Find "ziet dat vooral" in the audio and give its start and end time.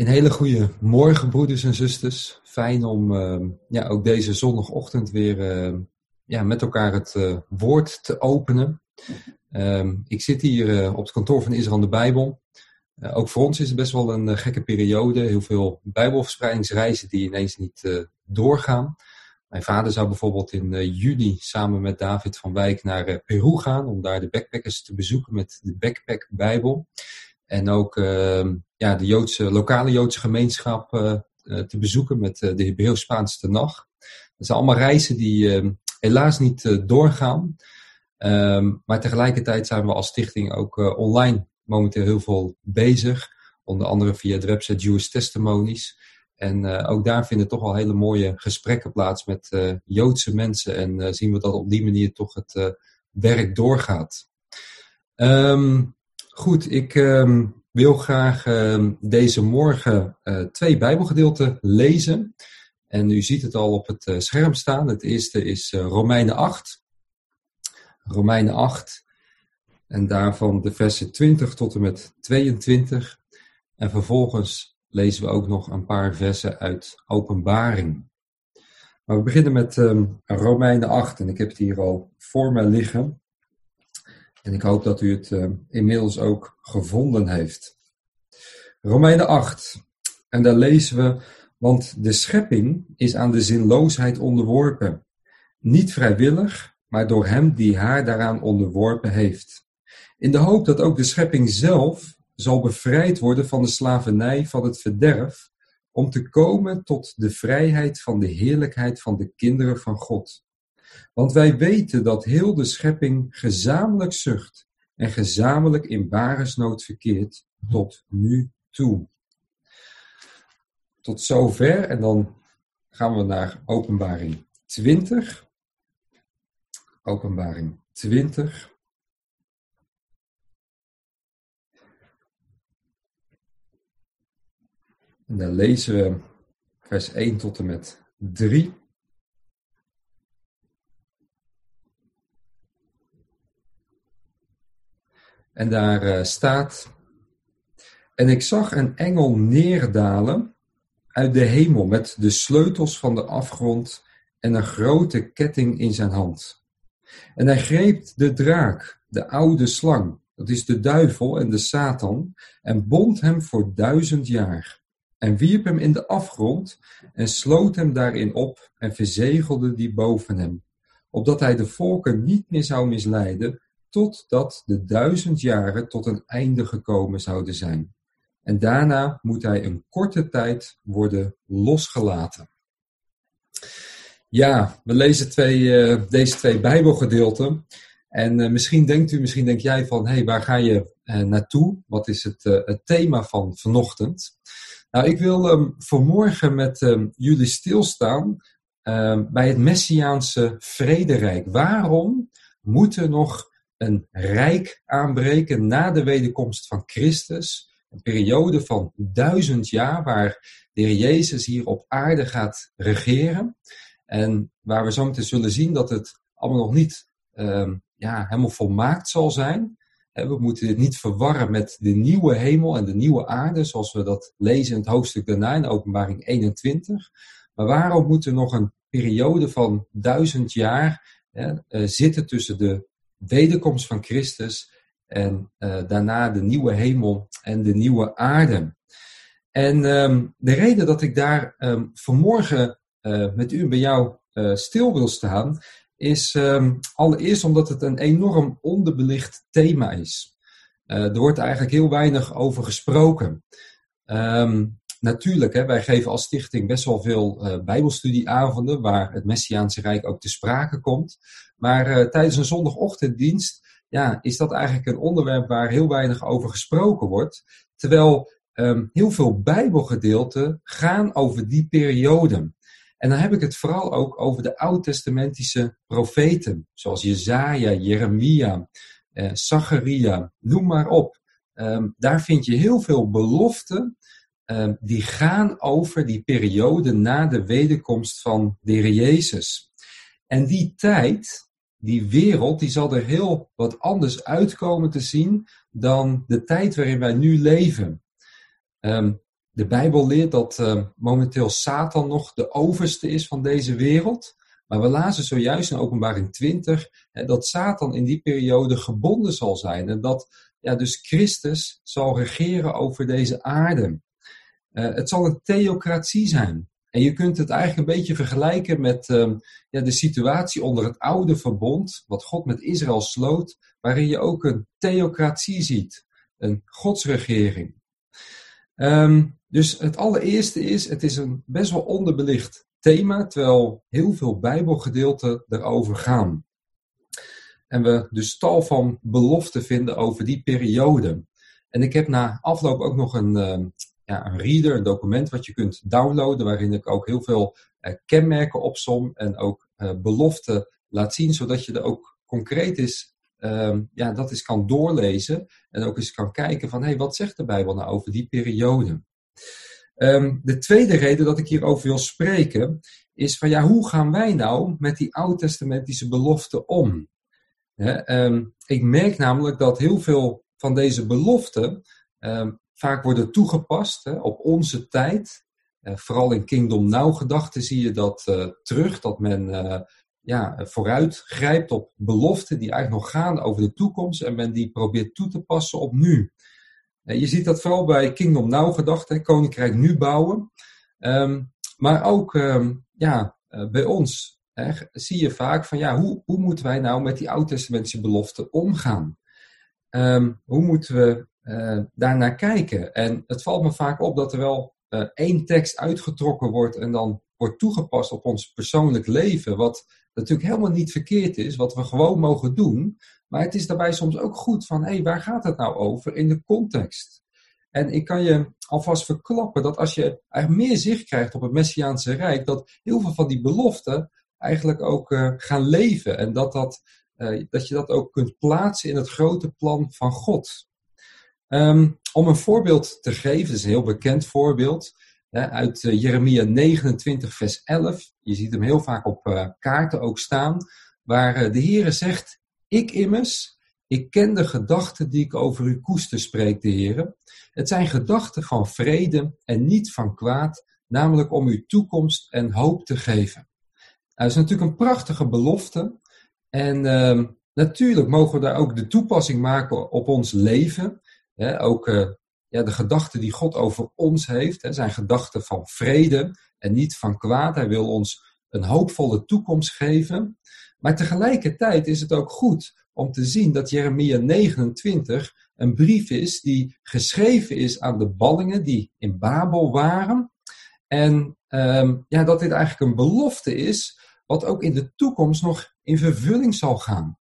387.26-387.84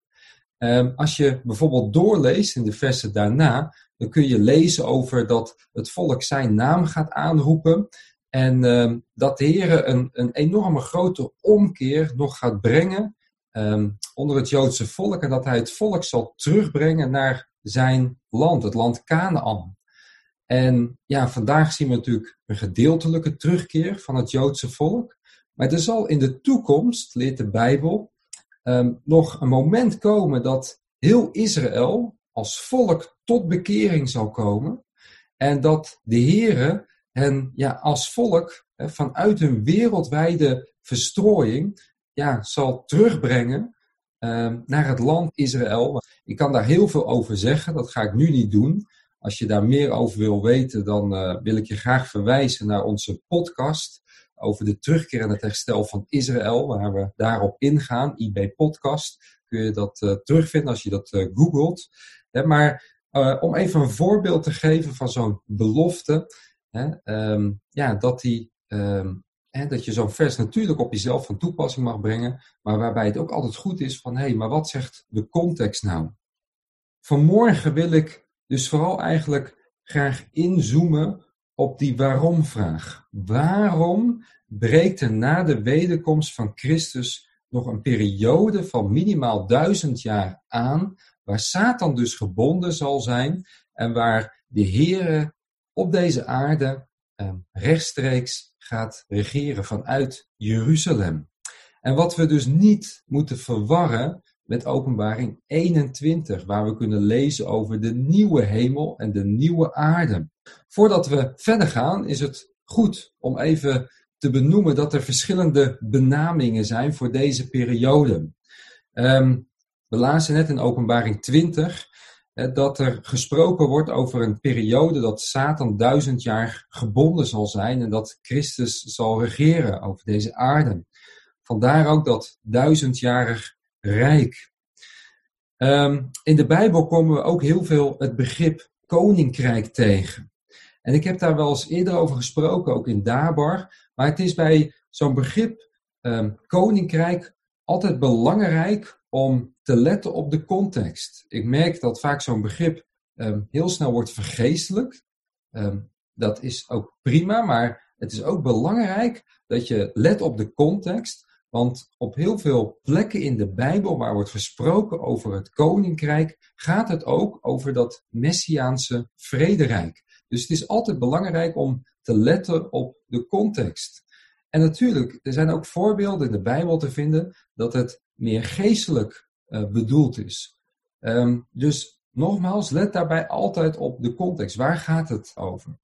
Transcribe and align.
Um, 0.57 0.93
als 0.95 1.17
je 1.17 1.41
bijvoorbeeld 1.43 1.93
doorleest 1.93 2.55
in 2.55 2.63
de 2.63 2.71
versen 2.71 3.13
daarna, 3.13 3.73
dan 3.99 4.09
kun 4.09 4.27
je 4.27 4.39
lezen 4.39 4.85
over 4.85 5.27
dat 5.27 5.67
het 5.71 5.91
volk 5.91 6.23
zijn 6.23 6.53
naam 6.53 6.85
gaat 6.85 7.11
aanroepen. 7.11 7.87
En 8.29 8.63
um, 8.63 9.05
dat 9.13 9.37
de 9.37 9.45
Heer 9.45 9.87
een, 9.87 10.09
een 10.11 10.31
enorme 10.31 10.79
grote 10.79 11.33
omkeer 11.41 12.11
nog 12.15 12.37
gaat 12.37 12.61
brengen 12.61 13.17
um, 13.51 13.97
onder 14.13 14.35
het 14.35 14.49
Joodse 14.49 14.87
volk 14.87 15.23
en 15.23 15.29
dat 15.29 15.45
hij 15.45 15.55
het 15.57 15.71
volk 15.71 16.03
zal 16.03 16.33
terugbrengen 16.35 17.11
naar 17.11 17.49
zijn 17.61 18.21
land, 18.29 18.63
het 18.63 18.73
land 18.73 19.03
Canaan. 19.03 19.77
En 20.45 20.99
ja, 21.05 21.29
vandaag 21.29 21.73
zien 21.73 21.89
we 21.89 21.95
natuurlijk 21.95 22.39
een 22.45 22.57
gedeeltelijke 22.57 23.35
terugkeer 23.35 23.99
van 23.99 24.15
het 24.15 24.31
Joodse 24.31 24.69
volk. 24.69 25.17
Maar 25.53 25.71
er 25.71 25.79
zal 25.79 26.07
in 26.07 26.19
de 26.19 26.41
toekomst, 26.41 27.15
leert 27.15 27.37
de 27.37 27.49
Bijbel, 27.49 28.11
um, 28.63 29.01
nog 29.03 29.41
een 29.41 29.47
moment 29.47 29.97
komen 29.97 30.43
dat 30.43 30.81
heel 30.97 31.31
Israël 31.31 32.18
als 32.31 32.61
volk 32.61 33.17
tot 33.23 33.47
bekering 33.47 34.09
zal 34.09 34.31
komen. 34.31 34.85
En 35.37 35.61
dat 35.61 35.99
de 36.03 36.21
Heere 36.21 36.87
hen 37.11 37.51
ja, 37.55 37.71
als 37.71 38.13
volk 38.13 38.65
vanuit 38.75 39.39
hun 39.39 39.63
wereldwijde 39.63 40.73
verstrooiing 40.81 41.91
ja, 42.13 42.43
zal 42.43 42.85
terugbrengen 42.85 43.75
uh, 44.19 44.53
naar 44.65 44.87
het 44.87 44.99
land 44.99 45.31
Israël. 45.35 46.01
Ik 46.23 46.35
kan 46.35 46.51
daar 46.51 46.65
heel 46.65 46.87
veel 46.87 47.07
over 47.07 47.37
zeggen, 47.37 47.73
dat 47.73 47.91
ga 47.91 48.01
ik 48.01 48.13
nu 48.13 48.29
niet 48.29 48.51
doen. 48.51 48.85
Als 49.19 49.37
je 49.37 49.45
daar 49.45 49.63
meer 49.63 49.91
over 49.91 50.19
wil 50.19 50.43
weten, 50.43 50.85
dan 50.85 51.13
uh, 51.13 51.41
wil 51.41 51.55
ik 51.55 51.65
je 51.65 51.77
graag 51.77 52.07
verwijzen 52.07 52.67
naar 52.67 52.83
onze 52.83 53.21
podcast 53.27 54.01
over 54.35 54.65
de 54.65 54.79
terugkeer 54.79 55.21
en 55.21 55.29
het 55.29 55.41
herstel 55.41 55.85
van 55.85 56.05
Israël, 56.09 56.67
waar 56.67 56.93
we 56.93 57.11
daarop 57.15 57.55
ingaan. 57.57 58.13
IB 58.17 58.55
Podcast 58.55 59.37
kun 59.47 59.63
je 59.63 59.71
dat 59.71 60.01
uh, 60.01 60.11
terugvinden 60.11 60.69
als 60.69 60.83
je 60.83 60.89
dat 60.89 61.13
uh, 61.13 61.33
maar 62.31 62.97
om 63.39 63.55
even 63.55 63.81
een 63.81 63.89
voorbeeld 63.89 64.43
te 64.43 64.51
geven 64.51 64.95
van 64.95 65.09
zo'n 65.09 65.41
belofte, 65.45 66.27
um, 67.03 67.61
ja, 67.69 67.95
dat 67.95 68.21
die 68.21 68.51
um, 68.67 69.23
Hè, 69.49 69.67
dat 69.67 69.85
je 69.85 69.91
zo'n 69.91 70.11
vers 70.11 70.37
natuurlijk 70.37 70.79
op 70.79 70.93
jezelf 70.93 71.25
van 71.25 71.37
toepassing 71.37 71.85
mag 71.85 71.99
brengen, 71.99 72.41
maar 72.61 72.77
waarbij 72.77 73.05
het 73.05 73.17
ook 73.17 73.31
altijd 73.31 73.55
goed 73.55 73.79
is 73.79 73.99
van 73.99 74.17
hé, 74.17 74.23
hey, 74.23 74.35
maar 74.35 74.49
wat 74.49 74.69
zegt 74.69 75.05
de 75.07 75.29
context 75.29 75.83
nou? 75.83 76.09
Vanmorgen 76.99 77.73
wil 77.73 77.91
ik 77.91 78.27
dus 78.47 78.69
vooral 78.69 79.01
eigenlijk 79.01 79.71
graag 79.83 80.27
inzoomen 80.31 81.25
op 81.55 81.79
die 81.79 81.97
waarom-vraag. 81.97 83.07
Waarom 83.11 84.23
breekt 84.45 85.01
er 85.01 85.13
na 85.13 85.43
de 85.43 85.61
wederkomst 85.61 86.33
van 86.33 86.51
Christus 86.55 87.29
nog 87.47 87.65
een 87.65 87.81
periode 87.81 88.63
van 88.63 88.91
minimaal 88.91 89.47
duizend 89.47 90.01
jaar 90.01 90.43
aan, 90.47 90.95
waar 91.29 91.39
Satan 91.39 91.95
dus 91.95 92.13
gebonden 92.13 92.73
zal 92.73 92.99
zijn 92.99 93.45
en 93.73 93.93
waar 93.93 94.43
de 94.47 94.71
Heere 94.71 95.33
op 95.73 95.91
deze 95.91 96.25
aarde 96.25 96.87
eh, 97.15 97.33
rechtstreeks 97.51 98.53
gaat 98.57 99.03
regeren 99.07 99.65
vanuit 99.65 100.29
Jeruzalem. 100.35 101.29
En 101.81 101.95
wat 101.95 102.15
we 102.15 102.25
dus 102.25 102.45
niet 102.45 103.03
moeten 103.05 103.37
verwarren, 103.37 104.23
met 104.43 104.65
Openbaring 104.65 105.41
21, 105.45 106.45
waar 106.45 106.65
we 106.65 106.75
kunnen 106.75 107.01
lezen 107.01 107.47
over 107.47 107.81
de 107.81 107.93
nieuwe 107.93 108.43
hemel 108.43 108.97
en 108.97 109.11
de 109.11 109.25
nieuwe 109.25 109.73
aarde. 109.73 110.29
Voordat 110.67 111.07
we 111.07 111.31
verder 111.35 111.67
gaan, 111.67 112.07
is 112.07 112.19
het 112.19 112.53
goed 112.63 113.13
om 113.17 113.39
even 113.39 113.89
te 114.17 114.29
benoemen 114.29 114.75
dat 114.75 114.93
er 114.93 115.01
verschillende 115.01 115.77
benamingen 115.79 116.65
zijn 116.65 116.93
voor 116.93 117.11
deze 117.11 117.49
periode. 117.49 118.31
Um, 118.93 119.48
we 119.89 119.97
lazen 119.97 120.33
net 120.33 120.49
in 120.49 120.59
Openbaring 120.59 121.21
20 121.21 121.87
dat 122.33 122.79
er 122.79 122.99
gesproken 123.01 123.67
wordt 123.67 123.89
over 123.89 124.21
een 124.21 124.39
periode 124.39 124.99
dat 124.99 125.21
Satan 125.21 125.77
duizend 125.77 126.21
jaar 126.21 126.65
gebonden 126.69 127.25
zal 127.25 127.47
zijn 127.47 127.81
en 127.81 127.89
dat 127.89 128.17
Christus 128.21 128.81
zal 128.81 129.23
regeren 129.23 129.81
over 129.81 130.05
deze 130.05 130.35
aarde. 130.35 130.85
Vandaar 131.43 131.87
ook 131.87 132.05
dat 132.05 132.37
duizendjarig 132.41 133.55
rijk. 133.79 134.51
Um, 135.57 136.09
in 136.23 136.35
de 136.35 136.45
Bijbel 136.45 136.87
komen 136.87 137.15
we 137.15 137.21
ook 137.21 137.41
heel 137.41 137.63
veel 137.63 137.95
het 137.97 138.15
begrip 138.15 138.69
koninkrijk 138.85 139.65
tegen. 139.65 140.31
En 140.81 140.93
ik 140.93 141.03
heb 141.03 141.19
daar 141.19 141.35
wel 141.35 141.49
eens 141.49 141.69
eerder 141.69 141.93
over 141.93 142.15
gesproken, 142.15 142.73
ook 142.73 142.87
in 142.87 143.03
Dabar. 143.03 143.89
Maar 143.95 144.07
het 144.07 144.19
is 144.19 144.33
bij 144.33 144.73
zo'n 144.89 145.13
begrip 145.13 145.69
um, 146.01 146.37
koninkrijk 146.47 147.35
altijd 147.69 147.99
belangrijk 147.99 149.01
om 149.09 149.55
te 149.61 149.75
letten 149.75 150.13
op 150.13 150.31
de 150.31 150.45
context. 150.45 151.25
Ik 151.27 151.45
merk 151.45 151.81
dat 151.81 151.99
vaak 151.99 152.21
zo'n 152.21 152.41
begrip 152.41 152.85
um, 153.15 153.47
heel 153.51 153.69
snel 153.69 153.91
wordt 153.91 154.11
vergeestelijkt. 154.11 155.03
Um, 155.51 155.91
dat 156.13 156.43
is 156.43 156.69
ook 156.69 156.97
prima, 157.01 157.41
maar 157.41 157.93
het 157.97 158.11
is 158.11 158.23
ook 158.23 158.43
belangrijk 158.43 159.41
dat 159.47 159.67
je 159.67 159.89
let 159.93 160.21
op 160.21 160.37
de 160.37 160.53
context. 160.53 161.27
Want 161.49 161.89
op 161.97 162.15
heel 162.15 162.37
veel 162.37 162.79
plekken 162.81 163.21
in 163.21 163.37
de 163.37 163.53
Bijbel 163.53 163.97
waar 163.97 164.13
wordt 164.13 164.29
gesproken 164.29 164.99
over 165.01 165.33
het 165.33 165.49
koninkrijk, 165.49 166.51
gaat 166.55 166.89
het 166.89 167.05
ook 167.05 167.37
over 167.41 167.73
dat 167.73 168.05
messiaanse 168.09 169.09
vrederijk. 169.15 170.03
Dus 170.27 170.41
het 170.41 170.49
is 170.49 170.67
altijd 170.67 170.99
belangrijk 170.99 171.55
om 171.55 171.83
te 172.01 172.17
letten 172.17 172.71
op 172.71 172.97
de 173.05 173.25
context. 173.25 174.03
En 174.49 174.59
natuurlijk, 174.59 175.19
er 175.21 175.33
zijn 175.33 175.49
ook 175.49 175.65
voorbeelden 175.65 176.27
in 176.27 176.31
de 176.31 176.41
Bijbel 176.41 176.77
te 176.77 176.91
vinden 176.91 177.35
dat 177.53 177.73
het 177.73 178.01
meer 178.13 178.43
geestelijk 178.43 179.29
uh, 179.47 179.65
bedoeld 179.67 180.17
is. 180.17 180.57
Um, 180.99 181.47
dus 181.51 182.01
nogmaals, 182.11 182.69
let 182.69 182.93
daarbij 182.93 183.27
altijd 183.27 183.77
op 183.77 184.03
de 184.03 184.13
context. 184.13 184.55
Waar 184.55 184.77
gaat 184.77 185.09
het 185.09 185.31
over? 185.35 185.79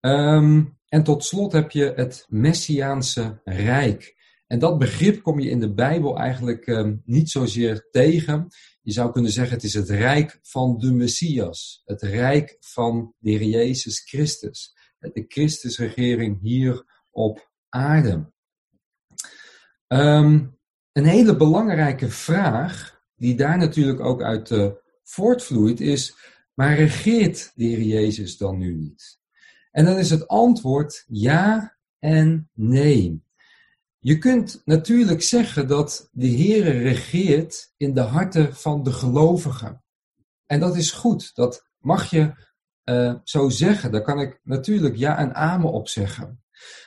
Um, 0.00 0.78
en 0.88 1.02
tot 1.02 1.24
slot 1.24 1.52
heb 1.52 1.70
je 1.70 1.92
het 1.96 2.24
Messiaanse 2.28 3.40
Rijk. 3.44 4.18
En 4.46 4.58
dat 4.58 4.78
begrip 4.78 5.22
kom 5.22 5.40
je 5.40 5.50
in 5.50 5.60
de 5.60 5.72
Bijbel 5.72 6.18
eigenlijk 6.18 6.66
um, 6.66 7.02
niet 7.04 7.30
zozeer 7.30 7.88
tegen. 7.90 8.48
Je 8.82 8.92
zou 8.92 9.12
kunnen 9.12 9.30
zeggen, 9.30 9.54
het 9.54 9.64
is 9.64 9.74
het 9.74 9.88
Rijk 9.88 10.38
van 10.42 10.78
de 10.78 10.92
Messias. 10.92 11.82
Het 11.84 12.02
Rijk 12.02 12.56
van 12.60 13.14
de 13.18 13.48
Jezus 13.48 14.00
Christus. 14.00 14.76
De 14.98 15.24
Christusregering 15.28 16.40
hier 16.40 16.84
op 17.10 17.49
aarde. 17.70 18.32
Um, 19.88 20.58
een 20.92 21.04
hele 21.04 21.36
belangrijke 21.36 22.08
vraag, 22.08 23.02
die 23.16 23.34
daar 23.34 23.58
natuurlijk 23.58 24.00
ook 24.00 24.22
uit 24.22 24.50
uh, 24.50 24.70
voortvloeit, 25.02 25.80
is: 25.80 26.16
maar 26.54 26.74
regeert 26.74 27.52
de 27.54 27.64
Heer 27.64 27.82
Jezus 27.82 28.36
dan 28.36 28.58
nu 28.58 28.74
niet? 28.74 29.18
En 29.70 29.84
dan 29.84 29.98
is 29.98 30.10
het 30.10 30.28
antwoord 30.28 31.04
ja 31.06 31.76
en 31.98 32.50
nee. 32.54 33.22
Je 33.98 34.18
kunt 34.18 34.62
natuurlijk 34.64 35.22
zeggen 35.22 35.68
dat 35.68 36.08
de 36.12 36.26
Heer 36.26 36.82
regeert 36.82 37.72
in 37.76 37.94
de 37.94 38.00
harten 38.00 38.56
van 38.56 38.82
de 38.82 38.92
gelovigen. 38.92 39.84
En 40.46 40.60
dat 40.60 40.76
is 40.76 40.90
goed, 40.90 41.34
dat 41.34 41.70
mag 41.78 42.10
je 42.10 42.32
uh, 42.84 43.14
zo 43.24 43.48
zeggen. 43.48 43.92
Daar 43.92 44.02
kan 44.02 44.20
ik 44.20 44.40
natuurlijk 44.42 44.96
ja 44.96 45.18
en 45.18 45.34
amen 45.34 45.72
op 45.72 45.88
zeggen. 45.88 46.42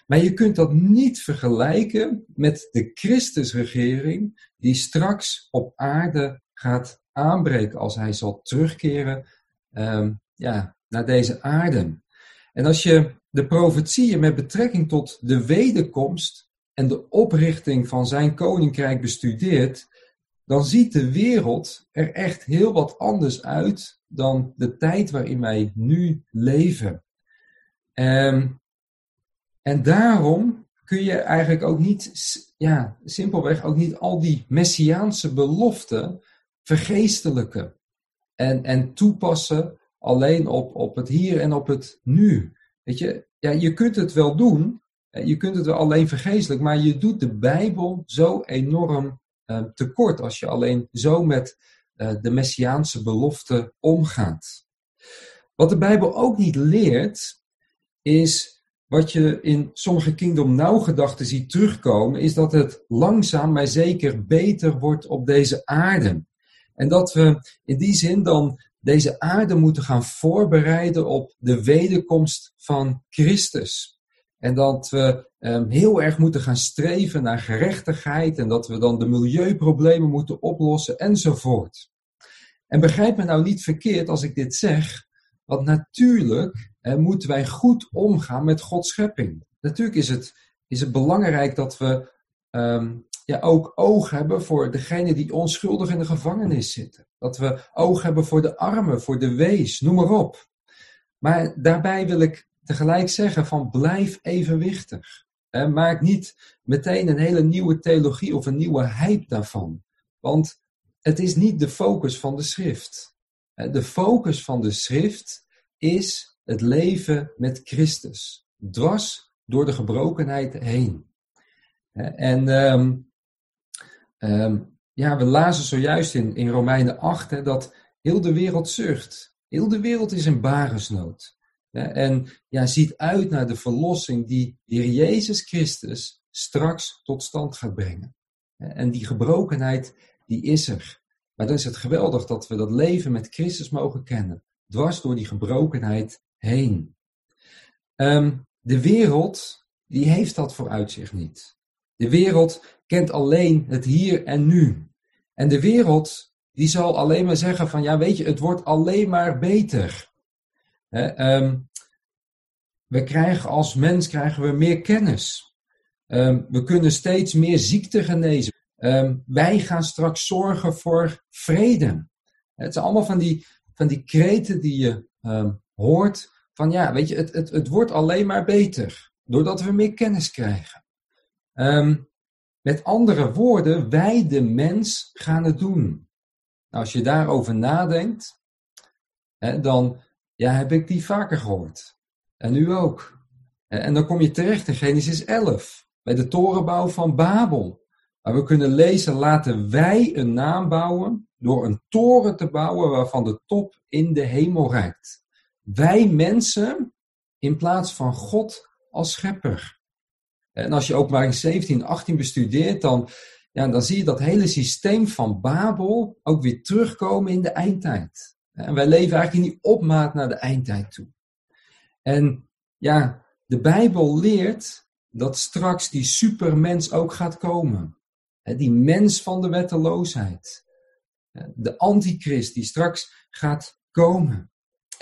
Maar 0.06 0.24
je 0.24 0.34
kunt 0.34 0.56
dat 0.56 0.74
niet 0.74 1.22
vergelijken 1.22 2.26
met 2.28 2.68
de 2.72 2.92
Christusregering 2.94 4.52
die 4.58 4.76
straks 4.76 5.48
op 5.52 5.74
aarde 5.76 6.42
gaat 6.54 7.02
aanbreken 7.12 7.80
als 7.80 7.96
hij 7.96 8.14
zal 8.14 8.42
terugkeren 8.42 9.28
um, 9.72 10.22
ja, 10.36 10.76
naar 10.88 11.06
deze 11.06 11.42
aarde. 11.42 12.02
En 12.54 12.66
als 12.66 12.84
je 12.84 13.16
de 13.30 13.48
profetieën 13.48 14.20
met 14.20 14.36
betrekking 14.36 14.90
tot 14.90 15.18
de 15.22 15.46
wederkomst 15.46 16.50
en 16.74 16.88
de 16.88 17.10
oprichting 17.10 17.88
van 17.88 18.08
zijn 18.08 18.36
koninkrijk 18.36 19.02
bestudeert, 19.02 19.88
dan 20.46 20.66
ziet 20.66 20.94
de 20.94 21.12
wereld 21.12 21.88
er 21.92 22.12
echt 22.14 22.44
heel 22.44 22.74
wat 22.74 22.98
anders 22.98 23.44
uit 23.44 24.00
dan 24.08 24.54
de 24.56 24.78
tijd 24.78 25.12
waarin 25.12 25.40
wij 25.40 25.72
nu 25.76 26.24
leven. 26.32 27.04
Um, 27.94 28.62
en 29.64 29.84
daarom 29.84 30.68
kun 30.84 31.04
je 31.04 31.18
eigenlijk 31.18 31.64
ook 31.64 31.80
niet, 31.80 32.12
ja, 32.58 32.98
simpelweg 33.04 33.64
ook 33.64 33.76
niet 33.76 33.96
al 33.96 34.20
die 34.20 34.46
messiaanse 34.48 35.34
beloften 35.34 36.24
vergeestelijken 36.64 37.76
en, 38.36 38.64
en 38.64 38.94
toepassen 38.94 39.80
alleen 40.00 40.48
op, 40.48 40.76
op 40.76 40.96
het 40.96 41.08
hier 41.08 41.40
en 41.40 41.54
op 41.54 41.68
het 41.68 42.00
nu. 42.04 42.54
Weet 42.84 42.98
je, 42.98 43.28
ja, 43.40 43.52
je 43.52 43.74
kunt 43.74 43.96
het 43.96 44.14
wel 44.14 44.36
doen, 44.36 44.82
je 45.10 45.38
kunt 45.38 45.56
het 45.56 45.66
wel 45.66 45.76
alleen 45.76 46.08
vergeestelijk, 46.08 46.62
maar 46.62 46.78
je 46.78 46.98
doet 46.98 47.20
de 47.20 47.38
Bijbel 47.38 48.04
zo 48.06 48.42
enorm 48.42 49.22
uh, 49.46 49.64
tekort 49.74 50.22
als 50.22 50.40
je 50.40 50.48
alleen 50.48 50.88
zo 50.92 51.24
met 51.24 51.58
uh, 51.96 52.14
de 52.22 52.32
messiaanse 52.32 53.04
beloften 53.04 53.74
omgaat. 53.80 54.66
Wat 55.56 55.70
de 55.70 55.78
Bijbel 55.78 56.16
ook 56.16 56.38
niet 56.38 56.56
leert, 56.56 57.42
is 58.02 58.53
wat 58.94 59.12
je 59.12 59.42
in 59.42 59.70
sommige 59.74 60.16
Kingdom 60.16 60.56
Now 60.56 60.84
gedachten 60.84 61.26
ziet 61.26 61.50
terugkomen, 61.50 62.22
is 62.22 62.34
dat 62.34 62.52
het 62.52 62.84
langzaam 62.88 63.52
maar 63.52 63.68
zeker 63.68 64.26
beter 64.26 64.80
wordt 64.80 65.08
op 65.08 65.26
deze 65.26 65.62
aarde. 65.66 66.24
En 66.76 66.88
dat 66.88 67.14
we 67.14 67.40
in 67.66 67.78
die 67.78 67.94
zin 67.94 68.24
dan 68.24 68.60
deze 68.80 69.20
aarde 69.20 69.56
moeten 69.56 69.84
gaan 69.84 70.04
voorbereiden 70.04 71.08
op 71.08 71.36
de 71.38 71.64
wederkomst 71.64 72.54
van 72.58 73.04
Christus. 73.10 74.00
En 74.40 74.56
dat 74.56 74.90
we 74.90 75.30
um, 75.40 75.70
heel 75.70 76.02
erg 76.02 76.18
moeten 76.18 76.42
gaan 76.42 76.58
streven 76.58 77.24
naar 77.24 77.40
gerechtigheid 77.40 78.38
en 78.38 78.48
dat 78.48 78.68
we 78.68 78.78
dan 78.78 79.00
de 79.00 79.08
milieuproblemen 79.08 80.10
moeten 80.10 80.42
oplossen 80.42 80.98
enzovoort. 80.98 81.90
En 82.68 82.80
begrijp 82.80 83.18
me 83.18 83.24
nou 83.24 83.44
niet 83.44 83.64
verkeerd 83.64 84.10
als 84.10 84.24
ik 84.24 84.36
dit 84.36 84.56
zeg, 84.56 85.06
want 85.46 85.66
natuurlijk 85.66 86.73
eh, 86.84 86.96
moeten 86.96 87.30
wij 87.30 87.48
goed 87.48 87.90
omgaan 87.92 88.46
met 88.46 88.62
Gods 88.62 88.90
schepping. 88.90 89.46
Natuurlijk 89.60 89.98
is 89.98 90.10
het, 90.10 90.34
is 90.68 90.80
het 90.80 90.92
belangrijk 90.92 91.56
dat 91.56 91.78
we 91.78 92.12
um, 92.50 93.08
ja, 93.26 93.40
ook 93.40 93.72
oog 93.76 94.10
hebben 94.10 94.44
voor 94.44 94.72
degene 94.72 95.14
die 95.14 95.34
onschuldig 95.34 95.90
in 95.90 96.00
de 96.00 96.06
gevangenis 96.06 96.72
zitten. 96.72 97.08
Dat 97.18 97.38
we 97.38 97.70
oog 97.74 98.02
hebben 98.02 98.26
voor 98.26 98.42
de 98.42 98.58
armen, 98.58 99.02
voor 99.02 99.20
de 99.20 99.36
wees, 99.36 99.80
noem 99.80 99.96
maar 99.96 100.10
op. 100.10 100.50
Maar 101.18 101.62
daarbij 101.62 102.08
wil 102.08 102.20
ik 102.20 102.48
tegelijk 102.64 103.10
zeggen 103.10 103.46
van 103.46 103.70
blijf 103.70 104.20
evenwichtig. 104.22 105.26
Eh, 105.50 105.68
maak 105.68 106.02
niet 106.02 106.58
meteen 106.62 107.08
een 107.08 107.20
hele 107.20 107.44
nieuwe 107.44 107.80
theologie 107.80 108.36
of 108.36 108.46
een 108.46 108.58
nieuwe 108.58 108.88
hype 108.88 109.28
daarvan. 109.28 109.84
Want 110.20 110.62
het 111.00 111.20
is 111.20 111.36
niet 111.36 111.60
de 111.60 111.70
focus 111.70 112.20
van 112.20 112.36
de 112.36 112.44
schrift. 112.44 113.16
De 113.54 113.84
focus 113.84 114.44
van 114.44 114.62
de 114.62 114.72
schrift 114.72 115.46
is 115.78 116.33
het 116.44 116.62
leven 116.62 117.34
met 117.38 117.62
Christus. 117.64 118.48
Dwars 118.72 119.34
door 119.46 119.66
de 119.66 119.74
gebrokenheid 119.74 120.54
heen. 120.54 121.12
En 122.16 122.48
um, 122.48 123.12
um, 124.18 124.78
ja, 124.94 125.18
we 125.18 125.24
lazen 125.24 125.64
zojuist 125.64 126.16
in, 126.16 126.36
in 126.36 126.50
Romeinen 126.50 127.00
8 127.00 127.30
hè, 127.30 127.42
dat 127.42 127.76
heel 128.02 128.22
de 128.22 128.34
wereld 128.34 128.70
zucht. 128.70 129.36
Heel 129.48 129.68
de 129.68 129.80
wereld 129.80 130.12
is 130.12 130.26
in 130.26 130.42
baresnood. 130.42 131.38
En 131.72 132.28
ja, 132.50 132.66
ziet 132.66 132.98
uit 132.98 133.30
naar 133.30 133.48
de 133.48 133.56
verlossing 133.56 134.28
die 134.28 134.60
Heer 134.66 134.86
Jezus 134.86 135.42
Christus 135.42 136.22
straks 136.30 137.02
tot 137.04 137.24
stand 137.24 137.58
gaat 137.58 137.76
brengen. 137.76 138.16
En 138.58 138.92
die 138.92 139.06
gebrokenheid, 139.06 139.96
die 140.26 140.44
is 140.44 140.68
er. 140.68 141.02
Maar 141.36 141.48
dan 141.48 141.56
is 141.56 141.64
het 141.64 141.78
geweldig 141.78 142.26
dat 142.26 142.48
we 142.48 142.56
dat 142.56 142.72
leven 142.72 143.12
met 143.12 143.34
Christus 143.34 143.70
mogen 143.70 144.04
kennen. 144.04 144.44
Dwars 144.68 145.02
door 145.02 145.16
die 145.16 145.26
gebrokenheid 145.26 146.22
heen. 146.44 146.96
Um, 147.96 148.48
de 148.60 148.82
wereld, 148.82 149.66
die 149.86 150.06
heeft 150.06 150.36
dat 150.36 150.56
vooruitzicht 150.56 151.14
niet. 151.14 151.58
De 151.96 152.10
wereld 152.10 152.66
kent 152.86 153.12
alleen 153.12 153.66
het 153.68 153.86
hier 153.86 154.26
en 154.26 154.48
nu. 154.48 154.88
En 155.34 155.48
de 155.48 155.60
wereld, 155.62 156.34
die 156.52 156.68
zal 156.68 156.98
alleen 156.98 157.26
maar 157.26 157.38
zeggen 157.38 157.70
van, 157.70 157.84
ja 157.84 157.98
weet 157.98 158.18
je, 158.18 158.24
het 158.24 158.40
wordt 158.40 158.66
alleen 158.66 159.10
maar 159.10 159.40
beter. 159.40 160.12
um, 160.90 161.70
we 162.88 163.04
krijgen 163.04 163.50
als 163.50 163.76
mens 163.76 164.08
krijgen 164.08 164.44
we 164.44 164.52
meer 164.52 164.82
kennis. 164.82 165.54
Um, 166.08 166.46
we 166.50 166.64
kunnen 166.64 166.92
steeds 166.92 167.34
meer 167.34 167.60
ziekte 167.60 168.04
genezen. 168.04 168.54
Ehm, 168.76 169.18
wij 169.26 169.60
gaan 169.60 169.84
straks 169.84 170.26
zorgen 170.26 170.74
voor 170.76 171.24
vrede. 171.30 172.08
Het 172.56 172.74
zijn 172.74 172.86
allemaal 172.86 173.06
van 173.06 173.18
die, 173.18 173.46
van 173.74 173.88
die 173.88 174.04
kreten 174.04 174.62
die 174.62 174.78
je 174.78 175.08
ehm, 175.22 175.52
hoort. 175.74 176.33
Van 176.54 176.72
ja, 176.72 176.94
weet 176.94 177.08
je, 177.08 177.16
het, 177.16 177.34
het, 177.34 177.50
het 177.50 177.68
wordt 177.68 177.92
alleen 177.92 178.26
maar 178.26 178.46
beter. 178.46 179.12
Doordat 179.24 179.62
we 179.62 179.72
meer 179.72 179.94
kennis 179.94 180.32
krijgen. 180.32 180.86
Ehm, 181.54 181.96
met 182.62 182.84
andere 182.84 183.34
woorden, 183.34 183.90
wij 183.90 184.28
de 184.28 184.42
mens 184.42 185.10
gaan 185.14 185.44
het 185.44 185.60
doen. 185.60 186.10
Nou, 186.70 186.84
als 186.84 186.94
je 186.94 187.02
daarover 187.02 187.56
nadenkt, 187.56 188.42
hè, 189.38 189.60
dan 189.60 190.02
ja, 190.36 190.52
heb 190.52 190.72
ik 190.72 190.88
die 190.88 191.06
vaker 191.06 191.38
gehoord. 191.38 191.98
En 192.38 192.56
u 192.56 192.72
ook. 192.72 193.22
En 193.68 193.94
dan 193.94 194.06
kom 194.06 194.22
je 194.22 194.32
terecht 194.32 194.68
in 194.68 194.76
Genesis 194.76 195.26
11, 195.26 195.88
bij 196.02 196.16
de 196.16 196.28
torenbouw 196.28 196.88
van 196.88 197.16
Babel. 197.16 197.82
Maar 198.22 198.34
we 198.34 198.44
kunnen 198.44 198.74
lezen, 198.74 199.14
laten 199.14 199.70
wij 199.70 200.18
een 200.18 200.34
naam 200.34 200.70
bouwen 200.70 201.30
door 201.38 201.66
een 201.66 201.82
toren 201.90 202.36
te 202.36 202.50
bouwen 202.50 202.90
waarvan 202.90 203.24
de 203.24 203.42
top 203.46 203.80
in 203.90 204.14
de 204.14 204.22
hemel 204.22 204.72
reikt. 204.72 205.23
Wij 205.64 206.08
mensen 206.08 206.94
in 207.40 207.58
plaats 207.58 207.94
van 207.94 208.14
God 208.14 208.70
als 208.90 209.12
schepper. 209.12 209.82
En 210.52 210.74
als 210.74 210.88
je 210.88 211.08
in 211.24 211.34
17, 211.34 211.84
18 211.84 212.18
bestudeert, 212.18 212.82
dan, 212.82 213.10
ja, 213.52 213.68
dan 213.68 213.82
zie 213.82 213.98
je 213.98 214.04
dat 214.04 214.20
hele 214.20 214.48
systeem 214.48 215.08
van 215.08 215.42
Babel 215.42 216.20
ook 216.24 216.42
weer 216.42 216.64
terugkomen 216.64 217.32
in 217.32 217.42
de 217.42 217.50
eindtijd. 217.50 218.38
En 218.54 218.74
wij 218.74 218.88
leven 218.88 219.18
eigenlijk 219.18 219.46
in 219.46 219.52
die 219.52 219.64
opmaat 219.64 220.14
naar 220.14 220.28
de 220.28 220.36
eindtijd 220.36 220.92
toe. 220.92 221.08
En 222.02 222.50
ja, 222.78 223.26
de 223.46 223.60
Bijbel 223.60 224.20
leert 224.20 224.88
dat 225.10 225.38
straks 225.38 225.90
die 225.90 226.04
supermens 226.04 226.92
ook 226.92 227.14
gaat 227.14 227.38
komen. 227.38 227.98
Die 228.44 228.72
mens 228.72 229.22
van 229.22 229.42
de 229.42 229.50
wetteloosheid. 229.50 230.64
De 231.56 231.78
antichrist 231.78 232.54
die 232.54 232.64
straks 232.64 233.28
gaat 233.30 233.80
komen. 233.92 234.53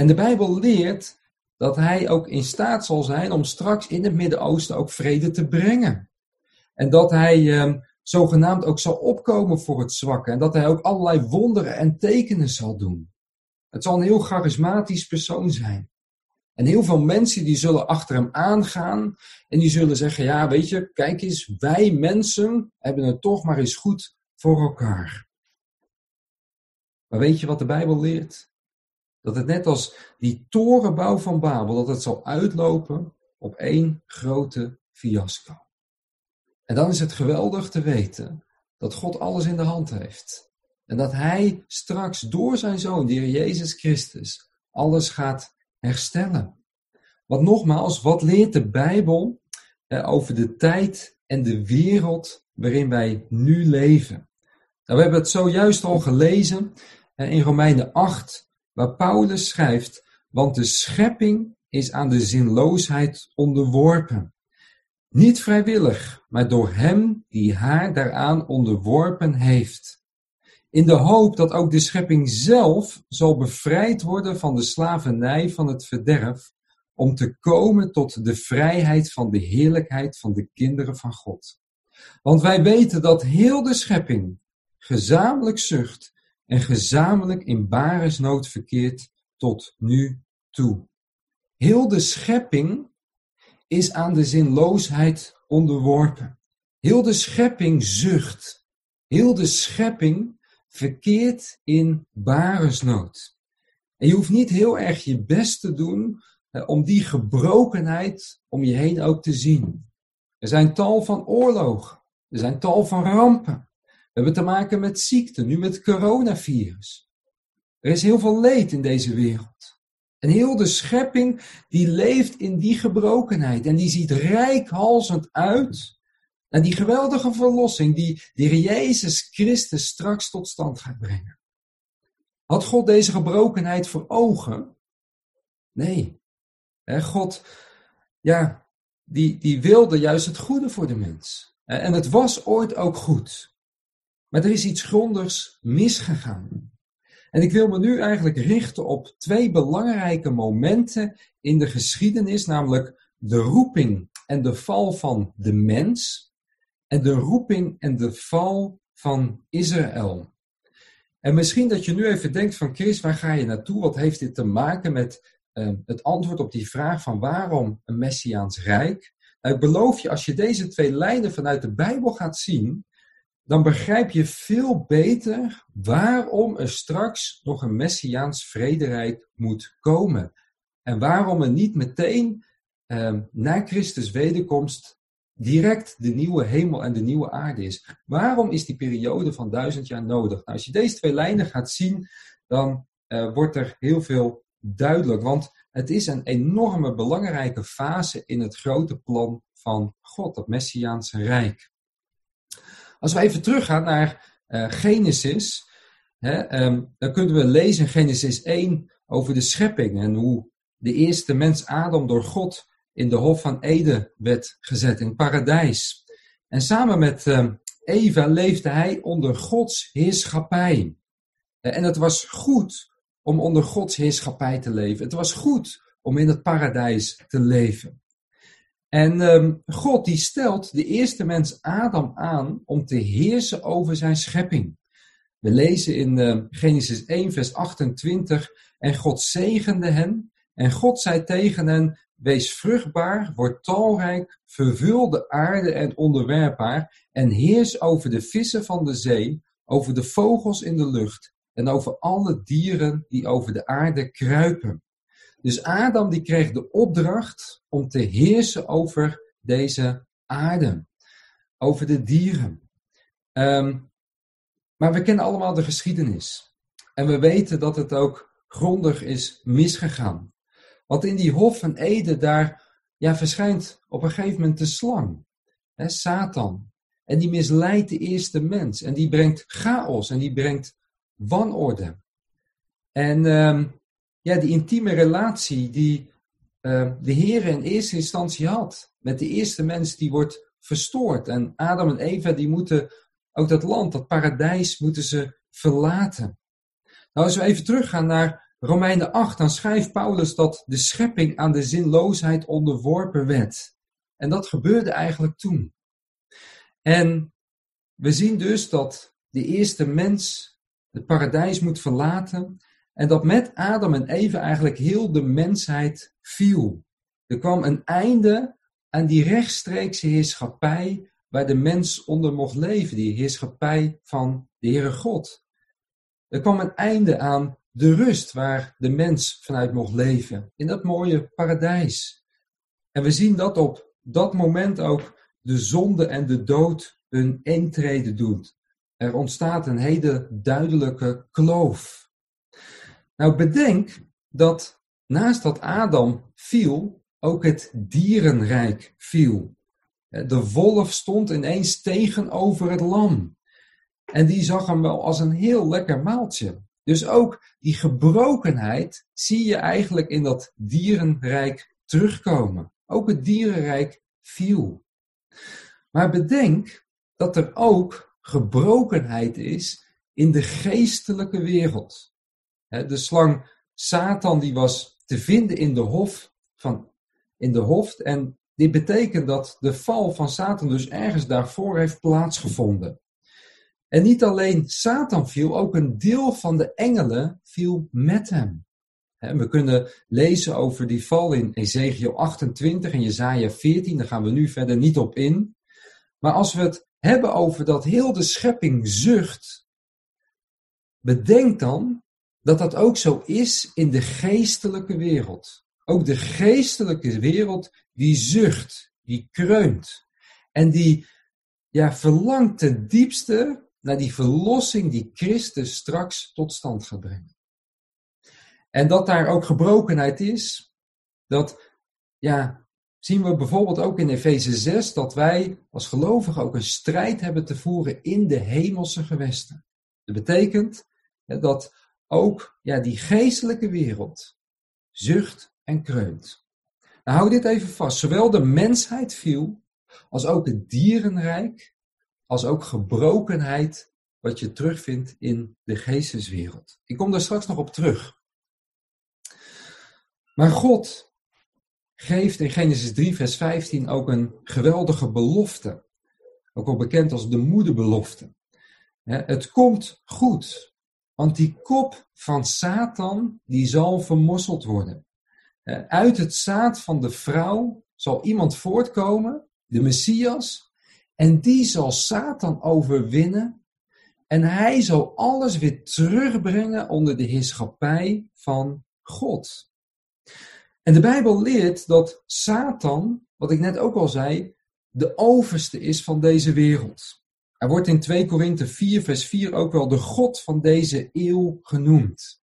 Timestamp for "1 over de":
208.41-209.41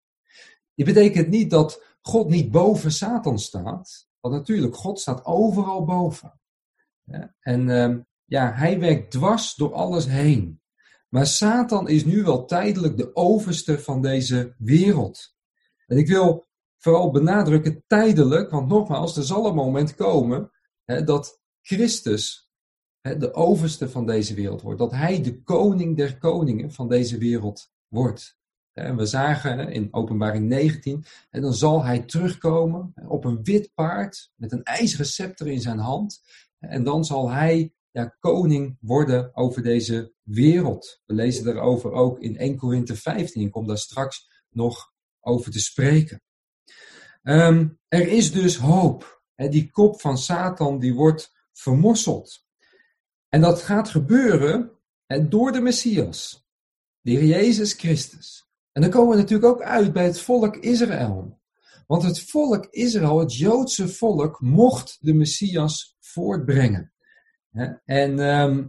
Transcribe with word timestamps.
Dit 0.74 0.86
betekent 0.86 1.28
niet 1.28 1.50
dat 1.50 1.82
God 2.00 2.28
niet 2.28 2.50
boven 2.50 2.92
Satan 2.92 3.38
staat. 3.38 4.08
Want 4.20 4.34
natuurlijk, 4.34 4.76
God 4.76 5.00
staat 5.00 5.24
overal 5.24 5.84
boven. 5.84 6.40
En 7.40 7.68
uh, 7.68 7.96
ja, 8.24 8.52
hij 8.52 8.80
werkt 8.80 9.10
dwars 9.10 9.54
door 9.54 9.74
alles 9.74 10.06
heen. 10.06 10.62
Maar 11.08 11.26
Satan 11.26 11.88
is 11.88 12.04
nu 12.04 12.22
wel 12.22 12.44
tijdelijk 12.44 12.96
de 12.96 13.16
overste 13.16 13.78
van 13.78 14.02
deze 14.02 14.54
wereld. 14.58 15.34
En 15.86 15.96
ik 15.96 16.08
wil 16.08 16.46
vooral 16.76 17.10
benadrukken 17.10 17.84
tijdelijk, 17.86 18.50
want 18.50 18.68
nogmaals, 18.68 19.16
er 19.16 19.24
zal 19.24 19.46
een 19.46 19.54
moment 19.54 19.94
komen 19.94 20.50
hè, 20.84 21.04
dat 21.04 21.40
Christus 21.60 22.47
de 23.00 23.34
overste 23.34 23.88
van 23.88 24.06
deze 24.06 24.34
wereld 24.34 24.62
wordt. 24.62 24.78
Dat 24.78 24.90
hij 24.90 25.22
de 25.22 25.42
koning 25.42 25.96
der 25.96 26.18
koningen 26.18 26.72
van 26.72 26.88
deze 26.88 27.18
wereld 27.18 27.70
wordt. 27.88 28.38
En 28.72 28.96
we 28.96 29.06
zagen 29.06 29.68
in 29.68 29.88
openbaring 29.90 30.48
19, 30.48 31.04
en 31.30 31.42
dan 31.42 31.54
zal 31.54 31.84
hij 31.84 31.98
terugkomen 31.98 32.92
op 33.08 33.24
een 33.24 33.44
wit 33.44 33.70
paard 33.74 34.32
met 34.34 34.52
een 34.52 34.62
ijzeren 34.62 35.06
scepter 35.06 35.46
in 35.46 35.60
zijn 35.60 35.78
hand. 35.78 36.22
En 36.58 36.84
dan 36.84 37.04
zal 37.04 37.30
hij 37.30 37.72
ja, 37.90 38.16
koning 38.18 38.76
worden 38.80 39.36
over 39.36 39.62
deze 39.62 40.12
wereld. 40.22 41.00
We 41.06 41.14
lezen 41.14 41.44
daarover 41.44 41.92
ook 41.92 42.20
in 42.20 42.36
1 42.36 42.56
Korinthe 42.56 42.96
15. 42.96 43.42
Ik 43.42 43.50
kom 43.50 43.66
daar 43.66 43.78
straks 43.78 44.44
nog 44.50 44.92
over 45.20 45.50
te 45.50 45.60
spreken. 45.60 46.22
Ehm, 47.22 47.68
er 47.88 48.08
is 48.08 48.32
dus 48.32 48.56
hoop. 48.56 49.16
die 49.34 49.70
kop 49.70 50.00
van 50.00 50.18
Satan 50.18 50.78
die 50.78 50.94
wordt 50.94 51.32
vermorseld. 51.52 52.46
En 53.28 53.40
dat 53.40 53.62
gaat 53.62 53.88
gebeuren 53.88 54.70
door 55.28 55.52
de 55.52 55.60
Messias, 55.60 56.48
de 57.00 57.10
Heer 57.10 57.24
Jezus 57.24 57.72
Christus. 57.72 58.48
En 58.72 58.82
dan 58.82 58.90
komen 58.90 59.10
we 59.10 59.22
natuurlijk 59.22 59.52
ook 59.52 59.62
uit 59.62 59.92
bij 59.92 60.04
het 60.04 60.20
volk 60.20 60.56
Israël. 60.56 61.40
Want 61.86 62.02
het 62.02 62.20
volk 62.20 62.66
Israël, 62.70 63.18
het 63.18 63.36
Joodse 63.36 63.88
volk, 63.88 64.40
mocht 64.40 64.98
de 65.00 65.14
Messias 65.14 65.96
voortbrengen. 66.00 66.92
En 67.84 68.18
ehm, 68.18 68.66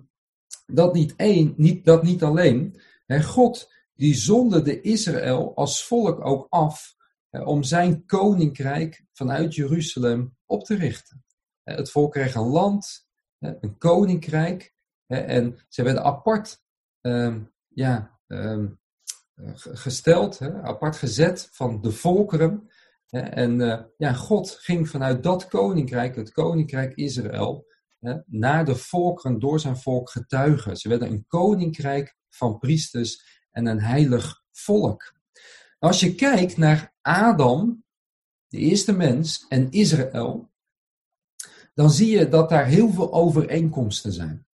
dat, 0.66 0.94
niet 0.94 1.18
niet, 1.58 1.86
dat 1.86 2.04
niet 2.04 2.24
alleen. 2.24 2.82
God 3.08 3.72
die 3.96 4.16
zonderde 4.16 4.82
Israël 4.82 5.56
als 5.56 5.86
volk 5.86 6.26
ook 6.26 6.48
af 6.50 6.96
om 7.32 7.64
zijn 7.64 8.06
koninkrijk 8.06 9.06
vanuit 9.14 9.56
Jeruzalem 9.56 10.38
op 10.46 10.64
te 10.64 10.76
richten. 10.76 11.24
Het 11.64 11.92
volk 11.92 12.12
kreeg 12.12 12.36
een 12.36 12.48
land, 12.48 13.09
een 13.40 13.78
koninkrijk, 13.78 14.74
en 15.08 15.58
ze 15.68 15.84
werden 15.84 16.04
apart 16.04 16.64
ehm, 17.02 17.42
ja, 17.68 18.20
ehm, 18.28 18.68
gesteld, 19.56 20.42
apart 20.42 20.96
gezet 20.96 21.50
van 21.52 21.82
de 21.82 21.92
volkeren. 21.92 22.70
En 23.10 23.60
uh, 23.60 23.82
ja, 23.98 24.14
God 24.14 24.50
ging 24.50 24.90
vanuit 24.90 25.24
dat 25.24 25.48
koninkrijk, 25.48 26.16
het 26.16 26.32
koninkrijk 26.32 26.94
Israël, 26.96 27.68
naar 28.26 28.66
de 28.66 28.76
volkeren 28.76 29.40
door 29.40 29.60
zijn 29.60 29.78
volk 29.78 30.10
getuigen. 30.10 30.78
Ze 30.78 30.90
werden 30.90 31.10
een 31.10 31.26
koninkrijk 31.28 32.16
van 32.30 32.58
priesters 32.58 33.42
en 33.52 33.66
een 33.66 33.82
heilig 33.82 34.44
volk. 34.52 35.14
Als 35.80 36.00
je 36.00 36.16
kijkt 36.16 36.58
naar 36.58 36.94
Adam, 37.02 37.84
de 38.48 38.58
eerste 38.58 38.92
mens, 38.92 39.46
en 39.48 39.72
Israël, 39.72 40.52
dan 41.80 41.90
zie 41.90 42.18
je 42.18 42.30
dat 42.30 42.50
daar 42.50 42.66
heel 42.66 42.92
veel 42.92 43.14
overeenkomsten 43.14 44.12
zijn. 44.12 44.48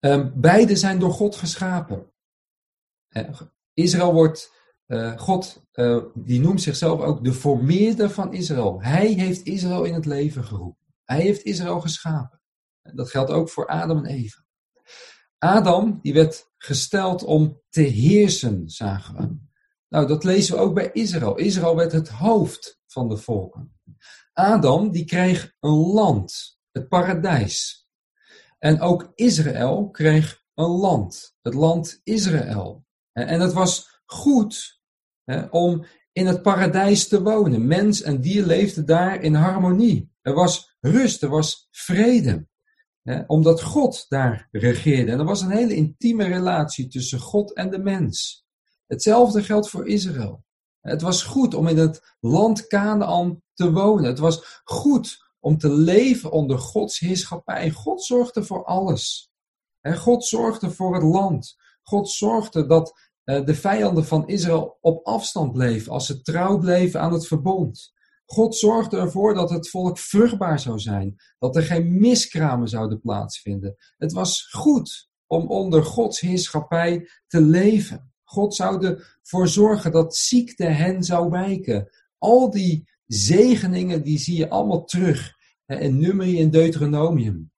Um, 0.00 0.32
beide 0.40 0.76
zijn 0.76 0.98
door 0.98 1.12
God 1.12 1.36
geschapen. 1.36 2.12
Israël 3.72 4.12
wordt, 4.12 4.52
uh, 4.86 5.18
God, 5.18 5.66
uh, 5.72 6.04
die 6.14 6.40
noemt 6.40 6.62
zichzelf 6.62 7.00
ook 7.00 7.24
de 7.24 7.32
formeerder 7.32 8.10
van 8.10 8.32
Israël. 8.32 8.82
Hij 8.82 9.06
heeft 9.06 9.46
Israël 9.46 9.84
in 9.84 9.94
het 9.94 10.06
leven 10.06 10.44
geroepen. 10.44 10.94
Hij 11.04 11.20
heeft 11.20 11.42
Israël 11.42 11.80
geschapen. 11.80 12.40
Dat 12.82 13.10
geldt 13.10 13.30
ook 13.30 13.48
voor 13.48 13.66
Adam 13.66 14.04
en 14.04 14.06
Eva. 14.06 14.44
Adam, 15.38 15.98
die 16.02 16.14
werd 16.14 16.50
gesteld 16.56 17.22
om 17.22 17.60
te 17.68 17.82
heersen, 17.82 18.68
zagen 18.70 19.16
we. 19.16 19.38
Nou, 19.88 20.06
dat 20.06 20.24
lezen 20.24 20.54
we 20.54 20.60
ook 20.60 20.74
bij 20.74 20.90
Israël. 20.92 21.36
Israël 21.36 21.76
werd 21.76 21.92
het 21.92 22.08
hoofd 22.08 22.80
van 22.86 23.08
de 23.08 23.16
volken. 23.16 23.75
Adam, 24.32 24.90
die 24.90 25.04
kreeg 25.04 25.52
een 25.60 25.70
land, 25.70 26.58
het 26.72 26.88
paradijs. 26.88 27.88
En 28.58 28.80
ook 28.80 29.12
Israël 29.14 29.90
kreeg 29.90 30.42
een 30.54 30.70
land, 30.70 31.36
het 31.42 31.54
land 31.54 32.00
Israël. 32.04 32.84
En 33.12 33.40
het 33.40 33.52
was 33.52 34.00
goed 34.04 34.80
hè, 35.24 35.44
om 35.44 35.84
in 36.12 36.26
het 36.26 36.42
paradijs 36.42 37.08
te 37.08 37.22
wonen. 37.22 37.66
Mens 37.66 38.02
en 38.02 38.20
dier 38.20 38.46
leefden 38.46 38.86
daar 38.86 39.22
in 39.22 39.34
harmonie. 39.34 40.10
Er 40.22 40.34
was 40.34 40.76
rust, 40.80 41.22
er 41.22 41.28
was 41.28 41.68
vrede. 41.70 42.46
Hè, 43.02 43.22
omdat 43.26 43.62
God 43.62 44.06
daar 44.08 44.48
regeerde. 44.50 45.12
En 45.12 45.18
er 45.18 45.24
was 45.24 45.40
een 45.40 45.50
hele 45.50 45.74
intieme 45.74 46.24
relatie 46.24 46.88
tussen 46.88 47.18
God 47.18 47.52
en 47.52 47.70
de 47.70 47.78
mens. 47.78 48.46
Hetzelfde 48.86 49.42
geldt 49.42 49.68
voor 49.68 49.88
Israël. 49.88 50.44
Het 50.80 51.02
was 51.02 51.22
goed 51.22 51.54
om 51.54 51.68
in 51.68 51.78
het 51.78 52.16
land 52.20 52.66
Canaan 52.66 53.42
te 53.56 53.72
wonen. 53.72 54.04
Het 54.04 54.18
was 54.18 54.60
goed 54.64 55.24
om 55.40 55.58
te 55.58 55.70
leven 55.72 56.30
onder 56.30 56.58
Gods 56.58 56.98
heerschappij. 56.98 57.70
God 57.70 58.04
zorgde 58.04 58.44
voor 58.44 58.64
alles. 58.64 59.30
God 59.82 60.24
zorgde 60.24 60.70
voor 60.70 60.94
het 60.94 61.02
land. 61.02 61.56
God 61.82 62.10
zorgde 62.10 62.66
dat 62.66 63.00
eh, 63.24 63.44
de 63.44 63.54
vijanden 63.54 64.04
van 64.04 64.28
Israël 64.28 64.78
op 64.80 65.06
afstand 65.06 65.52
bleven 65.52 65.92
als 65.92 66.06
ze 66.06 66.22
trouw 66.22 66.58
bleven 66.58 67.00
aan 67.00 67.12
het 67.12 67.26
verbond. 67.26 67.94
God 68.26 68.56
zorgde 68.56 68.96
ervoor 68.96 69.34
dat 69.34 69.50
het 69.50 69.68
volk 69.68 69.98
vruchtbaar 69.98 70.60
zou 70.60 70.78
zijn, 70.78 71.16
dat 71.38 71.56
er 71.56 71.62
geen 71.62 71.98
miskramen 72.00 72.68
zouden 72.68 73.00
plaatsvinden. 73.00 73.76
Het 73.96 74.12
was 74.12 74.48
goed 74.50 75.08
om 75.26 75.46
onder 75.48 75.84
Gods 75.84 76.20
heerschappij 76.20 77.08
te 77.26 77.40
leven. 77.40 78.12
God 78.24 78.54
zou 78.54 78.86
ervoor 78.86 79.48
zorgen 79.48 79.92
dat 79.92 80.16
ziekte 80.16 80.64
hen 80.64 81.02
zou 81.02 81.30
wijken. 81.30 81.90
Al 82.18 82.50
die 82.50 82.88
zegeningen 83.06 84.02
die 84.02 84.18
zie 84.18 84.36
je 84.36 84.48
allemaal 84.48 84.84
terug 84.84 85.34
in 85.66 85.98
Numeri 85.98 86.40
en 86.40 86.50
Deuteronomium. 86.50 87.52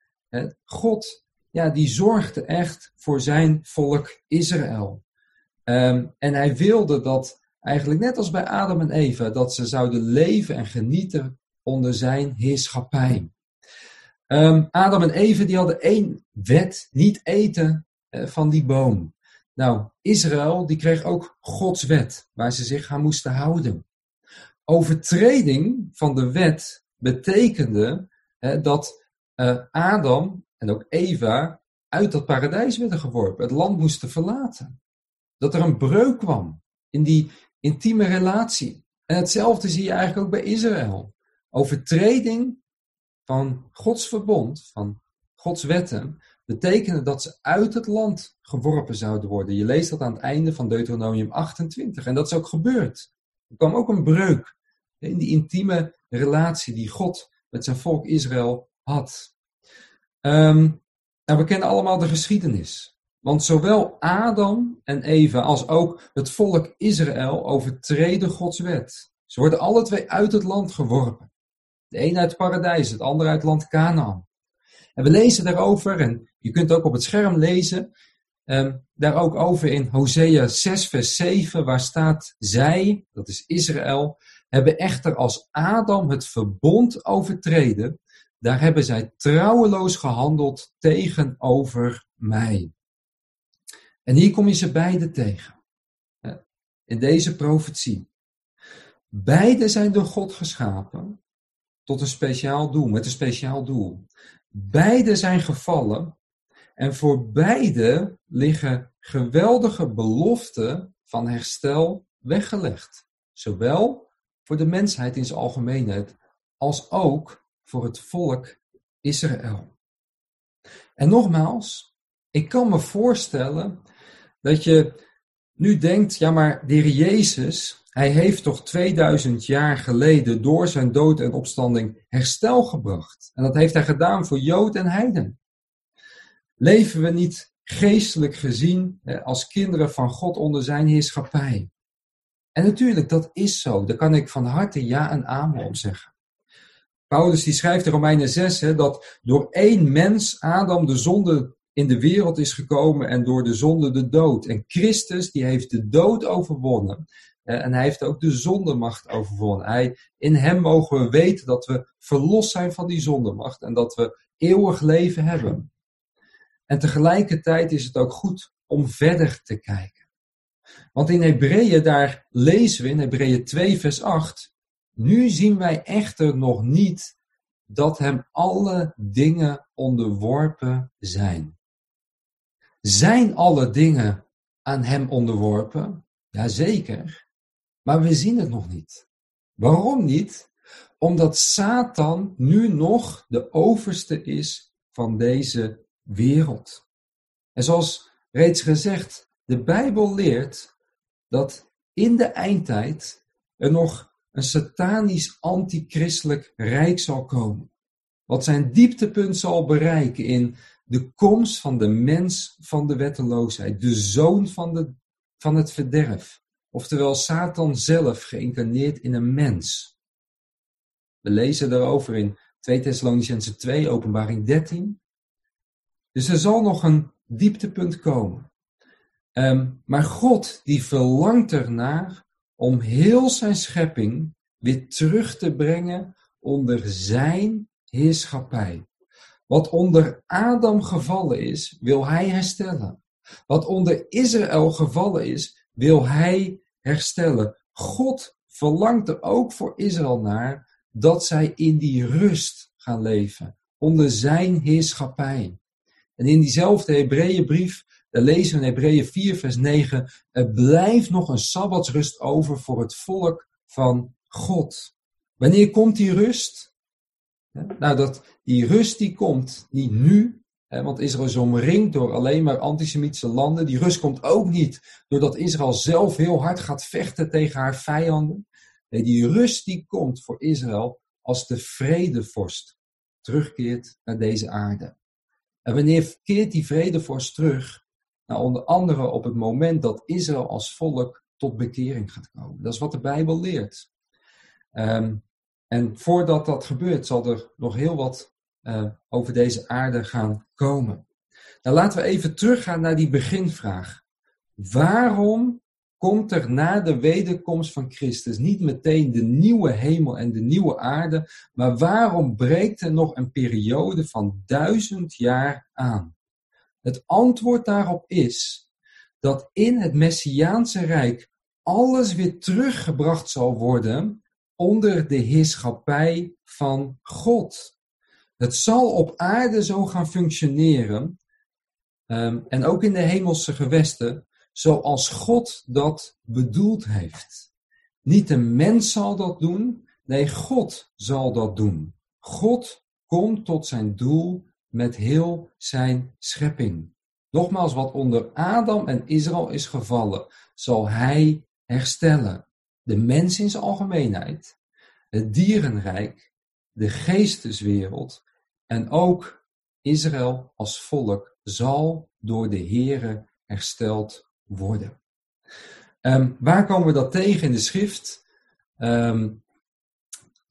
God, 0.64 1.24
ja, 1.50 1.70
die 1.70 1.88
zorgde 1.88 2.44
echt 2.44 2.92
voor 2.96 3.20
zijn 3.20 3.58
volk 3.62 4.22
Israël. 4.26 5.04
Ehm, 5.64 6.06
en 6.18 6.34
hij 6.34 6.56
wilde 6.56 7.00
dat 7.00 7.40
eigenlijk 7.60 8.00
net 8.00 8.16
als 8.16 8.30
bij 8.30 8.44
Adam 8.44 8.80
en 8.80 8.90
Eva, 8.90 9.30
dat 9.30 9.54
ze 9.54 9.66
zouden 9.66 10.02
leven 10.02 10.54
en 10.54 10.66
genieten 10.66 11.40
onder 11.62 11.94
zijn 11.94 12.32
heerschappij. 12.36 13.30
Um, 14.26 14.68
Adam 14.70 15.02
en 15.02 15.10
Eva 15.10 15.44
die 15.44 15.56
hadden 15.56 15.80
één 15.80 16.26
wet, 16.32 16.88
niet 16.90 17.20
eten 17.22 17.86
uh, 18.10 18.26
van 18.26 18.50
die 18.50 18.64
boom. 18.64 19.14
Nou, 19.54 19.88
Israël 20.02 20.66
die 20.66 20.76
kreeg 20.76 21.02
ook 21.02 21.36
Gods 21.40 21.82
wet, 21.82 22.28
waar 22.32 22.52
ze 22.52 22.64
zich 22.64 22.90
aan 22.90 23.02
moesten 23.02 23.32
houden. 23.32 23.86
Overtreding 24.70 25.88
van 25.92 26.14
de 26.14 26.32
wet 26.32 26.84
betekende 26.96 28.08
uh, 28.40 28.62
dat 28.62 29.04
uh, 29.36 29.58
Adam 29.70 30.46
en 30.56 30.70
ook 30.70 30.86
Eva 30.88 31.62
uit 31.88 32.12
dat 32.12 32.26
paradijs 32.26 32.78
werden 32.78 32.98
geworpen, 32.98 33.44
het 33.44 33.54
land 33.54 33.78
moesten 33.78 34.10
verlaten. 34.10 34.80
Dat 35.38 35.54
er 35.54 35.60
een 35.60 35.76
breuk 35.76 36.18
kwam 36.18 36.62
in 36.90 37.02
die 37.02 37.30
intieme 37.60 38.04
relatie. 38.04 38.86
En 39.04 39.16
hetzelfde 39.16 39.68
zie 39.68 39.84
je 39.84 39.90
eigenlijk 39.90 40.26
ook 40.26 40.30
bij 40.30 40.42
Israël. 40.42 41.14
Overtreding 41.50 42.58
van 43.24 43.68
Gods 43.72 44.08
verbond, 44.08 44.70
van 44.72 45.00
Gods 45.34 45.62
wetten, 45.62 46.22
betekende 46.44 47.02
dat 47.02 47.22
ze 47.22 47.38
uit 47.40 47.74
het 47.74 47.86
land 47.86 48.38
geworpen 48.40 48.94
zouden 48.94 49.28
worden. 49.28 49.54
Je 49.54 49.64
leest 49.64 49.90
dat 49.90 50.00
aan 50.00 50.12
het 50.12 50.22
einde 50.22 50.52
van 50.52 50.68
Deuteronomium 50.68 51.32
28. 51.32 52.06
En 52.06 52.14
dat 52.14 52.26
is 52.26 52.32
ook 52.32 52.46
gebeurd. 52.46 53.12
Er 53.46 53.56
kwam 53.56 53.74
ook 53.74 53.88
een 53.88 54.04
breuk 54.04 54.56
in 54.98 55.18
die 55.18 55.28
intieme 55.28 55.96
relatie 56.08 56.74
die 56.74 56.88
God 56.88 57.30
met 57.48 57.64
zijn 57.64 57.76
volk 57.76 58.06
Israël 58.06 58.68
had. 58.82 59.34
Um, 60.20 60.82
we 61.24 61.44
kennen 61.44 61.68
allemaal 61.68 61.98
de 61.98 62.08
geschiedenis. 62.08 62.98
Want 63.18 63.44
zowel 63.44 64.00
Adam 64.00 64.80
en 64.84 65.02
Eva 65.02 65.40
als 65.40 65.68
ook 65.68 66.10
het 66.12 66.30
volk 66.30 66.74
Israël 66.76 67.46
overtreden 67.46 68.30
Gods 68.30 68.58
wet. 68.58 69.12
Ze 69.26 69.40
worden 69.40 69.58
alle 69.58 69.82
twee 69.82 70.10
uit 70.10 70.32
het 70.32 70.42
land 70.42 70.72
geworpen. 70.72 71.32
De 71.88 72.00
een 72.00 72.18
uit 72.18 72.28
het 72.28 72.36
paradijs, 72.36 72.90
het 72.90 73.00
ander 73.00 73.26
uit 73.26 73.36
het 73.36 73.44
land 73.44 73.68
Canaan. 73.68 74.26
En 74.94 75.04
we 75.04 75.10
lezen 75.10 75.44
daarover, 75.44 76.00
en 76.00 76.30
je 76.38 76.50
kunt 76.50 76.72
ook 76.72 76.84
op 76.84 76.92
het 76.92 77.02
scherm 77.02 77.36
lezen, 77.36 77.92
um, 78.44 78.86
daar 78.94 79.14
ook 79.14 79.34
over 79.34 79.68
in 79.68 79.86
Hosea 79.86 80.46
6, 80.46 80.88
vers 80.88 81.16
7, 81.16 81.64
waar 81.64 81.80
staat: 81.80 82.34
Zij, 82.38 83.06
dat 83.12 83.28
is 83.28 83.44
Israël, 83.46 84.18
hebben 84.48 84.78
echter 84.78 85.16
als 85.16 85.48
Adam 85.50 86.10
het 86.10 86.26
verbond 86.26 87.04
overtreden, 87.04 88.00
daar 88.38 88.60
hebben 88.60 88.84
zij 88.84 89.12
trouweloos 89.16 89.96
gehandeld 89.96 90.74
tegenover 90.78 92.06
mij. 92.14 92.72
En 94.02 94.14
hier 94.14 94.30
kom 94.30 94.48
je 94.48 94.54
ze 94.54 94.72
beide 94.72 95.10
tegen. 95.10 95.56
In 96.84 96.98
deze 96.98 97.36
profetie. 97.36 98.10
Beide 99.08 99.68
zijn 99.68 99.92
door 99.92 100.04
God 100.04 100.32
geschapen 100.32 101.22
tot 101.84 102.00
een 102.00 102.06
speciaal 102.06 102.70
doel, 102.70 102.86
met 102.86 103.04
een 103.04 103.10
speciaal 103.10 103.64
doel. 103.64 104.06
Beide 104.48 105.16
zijn 105.16 105.40
gevallen 105.40 106.18
en 106.74 106.94
voor 106.94 107.30
beide 107.30 108.18
liggen 108.26 108.92
geweldige 109.00 109.92
beloften 109.92 110.96
van 111.04 111.28
herstel 111.28 112.06
weggelegd. 112.18 113.06
Zowel 113.32 114.07
voor 114.48 114.56
de 114.56 114.66
mensheid 114.66 115.16
in 115.16 115.24
zijn 115.24 115.38
algemeenheid 115.38 116.16
als 116.56 116.90
ook 116.90 117.46
voor 117.64 117.84
het 117.84 118.00
volk 118.00 118.56
Israël. 119.00 119.76
En 120.94 121.08
nogmaals, 121.08 121.96
ik 122.30 122.48
kan 122.48 122.68
me 122.68 122.78
voorstellen 122.78 123.82
dat 124.40 124.64
je 124.64 125.06
nu 125.52 125.78
denkt, 125.78 126.16
ja 126.16 126.30
maar 126.30 126.66
de 126.66 126.74
Heer 126.74 126.88
Jezus, 126.88 127.82
hij 127.88 128.10
heeft 128.10 128.42
toch 128.42 128.64
2000 128.64 129.46
jaar 129.46 129.76
geleden 129.76 130.42
door 130.42 130.68
zijn 130.68 130.92
dood 130.92 131.20
en 131.20 131.32
opstanding 131.32 132.04
herstel 132.08 132.64
gebracht. 132.64 133.30
En 133.34 133.42
dat 133.42 133.54
heeft 133.54 133.74
hij 133.74 133.84
gedaan 133.84 134.26
voor 134.26 134.38
Jood 134.38 134.74
en 134.74 134.86
Heiden. 134.86 135.40
Leven 136.54 137.02
we 137.02 137.10
niet 137.10 137.54
geestelijk 137.64 138.34
gezien 138.34 139.00
als 139.24 139.46
kinderen 139.46 139.90
van 139.90 140.10
God 140.10 140.36
onder 140.36 140.62
zijn 140.62 140.86
heerschappij? 140.86 141.70
En 142.58 142.64
natuurlijk, 142.64 143.08
dat 143.08 143.30
is 143.32 143.60
zo. 143.60 143.84
Daar 143.84 143.96
kan 143.96 144.14
ik 144.14 144.28
van 144.28 144.44
harte 144.46 144.86
ja 144.86 145.10
en 145.10 145.26
amen 145.26 145.64
op 145.64 145.76
zeggen. 145.76 146.14
Paulus 147.06 147.44
die 147.44 147.52
schrijft 147.52 147.86
in 147.86 147.92
Romeinen 147.92 148.28
6 148.28 148.60
hè, 148.60 148.74
dat 148.74 149.18
door 149.22 149.46
één 149.50 149.92
mens, 149.92 150.40
Adam, 150.40 150.86
de 150.86 150.96
zonde 150.96 151.56
in 151.72 151.88
de 151.88 152.00
wereld 152.00 152.38
is 152.38 152.52
gekomen 152.52 153.08
en 153.08 153.24
door 153.24 153.42
de 153.42 153.54
zonde 153.54 153.90
de 153.90 154.08
dood. 154.08 154.46
En 154.46 154.64
Christus 154.66 155.30
die 155.30 155.44
heeft 155.44 155.70
de 155.70 155.88
dood 155.88 156.24
overwonnen. 156.24 157.04
En 157.42 157.72
hij 157.72 157.82
heeft 157.82 158.02
ook 158.02 158.20
de 158.20 158.30
zondemacht 158.30 159.08
overwonnen. 159.08 159.66
Hij, 159.66 159.96
in 160.16 160.34
hem 160.34 160.60
mogen 160.60 161.00
we 161.00 161.08
weten 161.08 161.46
dat 161.46 161.66
we 161.66 161.92
verlost 161.98 162.50
zijn 162.50 162.72
van 162.72 162.86
die 162.86 163.00
zondemacht 163.00 163.62
en 163.62 163.74
dat 163.74 163.94
we 163.94 164.18
eeuwig 164.36 164.80
leven 164.80 165.24
hebben. 165.24 165.72
En 166.66 166.78
tegelijkertijd 166.78 167.72
is 167.72 167.84
het 167.84 167.96
ook 167.96 168.12
goed 168.12 168.52
om 168.66 168.88
verder 168.88 169.40
te 169.42 169.60
kijken. 169.60 169.97
Want 170.92 171.10
in 171.10 171.22
Hebreeën, 171.22 171.82
daar 171.82 172.26
lezen 172.30 172.84
we 172.84 172.90
in 172.90 172.98
Hebreeën 172.98 173.44
2, 173.44 173.78
vers 173.78 174.02
8. 174.02 174.54
Nu 174.94 175.28
zien 175.28 175.58
wij 175.58 175.82
echter 175.82 176.36
nog 176.36 176.62
niet 176.62 177.16
dat 177.64 177.98
hem 177.98 178.26
alle 178.30 178.92
dingen 178.96 179.68
onderworpen 179.74 180.92
zijn. 180.98 181.58
Zijn 182.80 183.34
alle 183.34 183.70
dingen 183.70 184.26
aan 184.62 184.84
hem 184.84 185.10
onderworpen? 185.10 186.06
Jazeker. 186.30 187.28
Maar 187.82 188.00
we 188.00 188.14
zien 188.14 188.38
het 188.38 188.48
nog 188.48 188.68
niet. 188.68 189.08
Waarom 189.54 190.04
niet? 190.04 190.50
Omdat 190.98 191.38
Satan 191.38 192.34
nu 192.36 192.68
nog 192.68 193.24
de 193.28 193.52
overste 193.52 194.22
is 194.22 194.74
van 194.92 195.18
deze 195.18 195.86
wereld. 196.02 196.86
En 197.52 197.62
zoals 197.62 198.10
reeds 198.30 198.62
gezegd, 198.62 199.27
de 199.48 199.62
Bijbel 199.62 200.14
leert 200.14 200.76
dat 201.28 201.72
in 201.92 202.16
de 202.16 202.24
eindtijd 202.24 203.26
er 203.56 203.70
nog 203.70 204.12
een 204.30 204.42
satanisch 204.42 205.36
antichristelijk 205.40 206.52
rijk 206.56 206.98
zal 206.98 207.24
komen. 207.24 207.72
Wat 208.24 208.44
zijn 208.44 208.72
dieptepunt 208.72 209.36
zal 209.36 209.66
bereiken 209.66 210.24
in 210.24 210.56
de 210.84 211.12
komst 211.12 211.60
van 211.60 211.78
de 211.78 211.88
mens 211.88 212.56
van 212.60 212.86
de 212.86 212.96
wetteloosheid, 212.96 213.80
de 213.80 213.94
zoon 213.94 214.48
van, 214.48 214.74
de, 214.74 214.92
van 215.38 215.56
het 215.56 215.72
verderf. 215.72 216.42
Oftewel 216.70 217.14
Satan 217.14 217.76
zelf 217.76 218.22
geïncarneerd 218.22 218.98
in 218.98 219.14
een 219.14 219.34
mens. 219.34 219.98
We 221.20 221.30
lezen 221.30 221.70
daarover 221.70 222.16
in 222.16 222.38
2 222.60 222.80
Thessalonicense 222.80 223.56
2, 223.56 223.88
openbaring 223.88 224.46
13. 224.46 225.00
Dus 226.12 226.28
er 226.28 226.38
zal 226.38 226.62
nog 226.62 226.82
een 226.82 227.10
dieptepunt 227.26 228.00
komen. 228.00 228.52
Ehm, 229.38 229.66
maar 229.84 230.02
God 230.02 230.60
die 230.64 230.82
verlangt 230.82 231.52
ernaar 231.52 232.26
om 232.54 232.80
heel 232.80 233.30
zijn 233.30 233.56
schepping 233.56 234.34
weer 234.56 234.88
terug 234.88 235.36
te 235.36 235.54
brengen 235.54 236.16
onder 236.38 236.82
zijn 236.84 237.68
heerschappij. 237.84 238.86
Wat 239.46 239.68
onder 239.68 240.22
Adam 240.26 240.82
gevallen 240.82 241.40
is, 241.40 241.78
wil 241.80 242.06
hij 242.06 242.28
herstellen. 242.28 243.02
Wat 243.46 243.66
onder 243.66 244.06
Israël 244.08 244.70
gevallen 244.70 245.26
is, 245.26 245.68
wil 245.72 246.06
hij 246.06 246.60
herstellen. 246.80 247.56
God 247.72 248.36
verlangt 248.46 249.08
er 249.08 249.22
ook 249.22 249.52
voor 249.52 249.72
Israël 249.76 250.20
naar 250.20 250.82
dat 250.90 251.24
zij 251.24 251.52
in 251.54 251.78
die 251.78 252.06
rust 252.06 252.72
gaan 252.76 253.02
leven, 253.02 253.58
onder 253.76 254.10
zijn 254.10 254.60
heerschappij. 254.60 255.58
En 256.14 256.26
in 256.26 256.40
diezelfde 256.40 256.92
Hebreeënbrief, 256.92 257.86
daar 258.10 258.22
lezen 258.22 258.58
we 258.58 258.66
in 258.66 258.72
Hebreeën 258.72 259.04
4, 259.04 259.36
vers 259.36 259.56
9, 259.56 260.10
er 260.30 260.50
blijft 260.50 261.10
nog 261.10 261.28
een 261.28 261.38
sabbatsrust 261.38 262.20
over 262.20 262.58
voor 262.58 262.80
het 262.80 262.94
volk 262.94 263.48
van 263.66 264.14
God. 264.26 264.96
Wanneer 265.34 265.70
komt 265.70 265.96
die 265.96 266.12
rust? 266.12 266.74
Nou, 267.78 267.96
dat, 267.96 268.22
die 268.44 268.66
rust 268.66 268.98
die 268.98 269.14
komt 269.14 269.66
niet 269.70 269.90
nu, 269.90 270.42
want 270.68 270.98
Israël 270.98 271.26
is 271.26 271.36
omringd 271.36 271.92
door 271.92 272.12
alleen 272.12 272.42
maar 272.42 272.58
antisemitische 272.58 273.28
landen. 273.28 273.66
Die 273.66 273.78
rust 273.78 274.00
komt 274.00 274.22
ook 274.22 274.48
niet 274.48 275.04
doordat 275.08 275.36
Israël 275.36 275.72
zelf 275.72 276.16
heel 276.16 276.42
hard 276.42 276.60
gaat 276.60 276.84
vechten 276.84 277.30
tegen 277.30 277.60
haar 277.60 277.76
vijanden. 277.76 278.46
Nee, 278.88 279.02
die 279.02 279.28
rust 279.28 279.64
die 279.64 279.84
komt 279.86 280.24
voor 280.24 280.40
Israël 280.40 281.00
als 281.20 281.46
de 281.46 281.56
vredevorst 281.56 282.76
terugkeert 283.20 283.98
naar 284.04 284.18
deze 284.18 284.50
aarde. 284.50 284.96
En 285.62 285.74
wanneer 285.74 286.16
keert 286.22 286.52
die 286.52 286.66
vredevorst 286.66 287.34
terug? 287.34 287.86
Nou, 288.28 288.42
onder 288.42 288.64
andere 288.64 289.10
op 289.10 289.24
het 289.24 289.34
moment 289.34 289.82
dat 289.82 290.02
Israël 290.04 290.48
als 290.48 290.76
volk 290.76 291.24
tot 291.36 291.56
bekering 291.56 292.12
gaat 292.12 292.30
komen. 292.30 292.62
Dat 292.62 292.72
is 292.72 292.78
wat 292.78 292.92
de 292.92 293.00
Bijbel 293.00 293.40
leert. 293.40 293.90
Ehm, 294.70 295.16
en 295.68 295.98
voordat 295.98 296.46
dat 296.46 296.64
gebeurt, 296.64 297.06
zal 297.06 297.26
er 297.26 297.52
nog 297.56 297.74
heel 297.74 297.96
wat 297.96 298.34
uh, 298.62 298.84
over 299.08 299.32
deze 299.32 299.68
aarde 299.68 300.04
gaan 300.04 300.46
komen. 300.54 301.06
Nou, 301.62 301.76
laten 301.76 302.02
we 302.02 302.04
even 302.04 302.34
teruggaan 302.34 302.80
naar 302.80 302.96
die 302.96 303.08
beginvraag. 303.08 304.02
Waarom 304.54 305.62
komt 305.96 306.32
er 306.32 306.50
na 306.50 306.80
de 306.80 306.98
wederkomst 306.98 307.72
van 307.72 307.92
Christus 307.92 308.38
niet 308.38 308.60
meteen 308.60 309.12
de 309.12 309.22
nieuwe 309.22 309.70
hemel 309.72 310.18
en 310.18 310.32
de 310.32 310.40
nieuwe 310.40 310.78
aarde, 310.78 311.28
maar 311.52 311.76
waarom 311.76 312.36
breekt 312.36 312.80
er 312.80 312.92
nog 312.92 313.16
een 313.16 313.32
periode 313.32 314.06
van 314.06 314.42
duizend 314.46 315.14
jaar 315.14 315.68
aan? 315.72 316.16
Het 316.88 317.02
antwoord 317.06 317.64
daarop 317.64 318.04
is 318.06 318.68
dat 319.20 319.50
in 319.52 319.80
het 319.80 319.94
Messiaanse 319.94 320.84
Rijk 320.86 321.30
alles 321.62 322.14
weer 322.14 322.40
teruggebracht 322.40 323.30
zal 323.30 323.58
worden 323.58 324.22
onder 324.56 325.08
de 325.08 325.16
heerschappij 325.16 326.34
van 326.44 326.98
God. 327.02 327.78
Het 328.36 328.54
zal 328.54 328.92
op 328.92 329.12
aarde 329.16 329.64
zo 329.64 329.86
gaan 329.86 330.08
functioneren, 330.08 331.20
um, 332.06 332.44
en 332.48 332.64
ook 332.64 332.82
in 332.82 332.92
de 332.92 332.98
hemelse 332.98 333.52
gewesten, 333.52 334.26
zoals 334.52 335.08
God 335.08 335.62
dat 335.66 336.18
bedoeld 336.22 336.84
heeft. 336.84 337.52
Niet 338.02 338.30
een 338.30 338.56
mens 338.56 338.92
zal 338.92 339.16
dat 339.16 339.38
doen, 339.38 339.88
nee, 340.02 340.28
God 340.28 340.92
zal 340.94 341.32
dat 341.32 341.56
doen. 341.56 341.94
God 342.18 342.84
komt 343.06 343.44
tot 343.44 343.66
zijn 343.66 343.96
doel 343.96 344.47
met 344.68 344.96
heel 344.96 345.50
zijn 345.56 346.14
schepping. 346.18 346.94
Nogmaals, 347.30 347.74
wat 347.74 347.92
onder 347.92 348.30
Adam 348.32 348.88
en 348.88 349.06
Israël 349.06 349.48
is 349.48 349.66
gevallen, 349.66 350.26
zal 350.54 350.88
hij 350.88 351.46
herstellen. 351.64 352.46
De 352.82 352.96
mens 352.96 353.40
in 353.40 353.50
zijn 353.50 353.62
algemeenheid, 353.62 354.58
het 355.08 355.34
dierenrijk, 355.34 356.32
de 356.72 356.88
geesteswereld 356.88 358.24
en 358.66 358.90
ook 358.90 359.44
Israël 359.80 360.52
als 360.56 360.82
volk 360.82 361.36
zal 361.42 362.10
door 362.18 362.50
de 362.50 362.68
Here 362.68 363.26
hersteld 363.46 364.28
worden. 364.44 365.00
Um, 366.00 366.36
waar 366.40 366.66
komen 366.66 366.86
we 366.86 366.92
dat 366.92 367.10
tegen 367.10 367.46
in 367.46 367.52
de 367.52 367.58
schrift? 367.58 368.26
Um, 368.78 369.44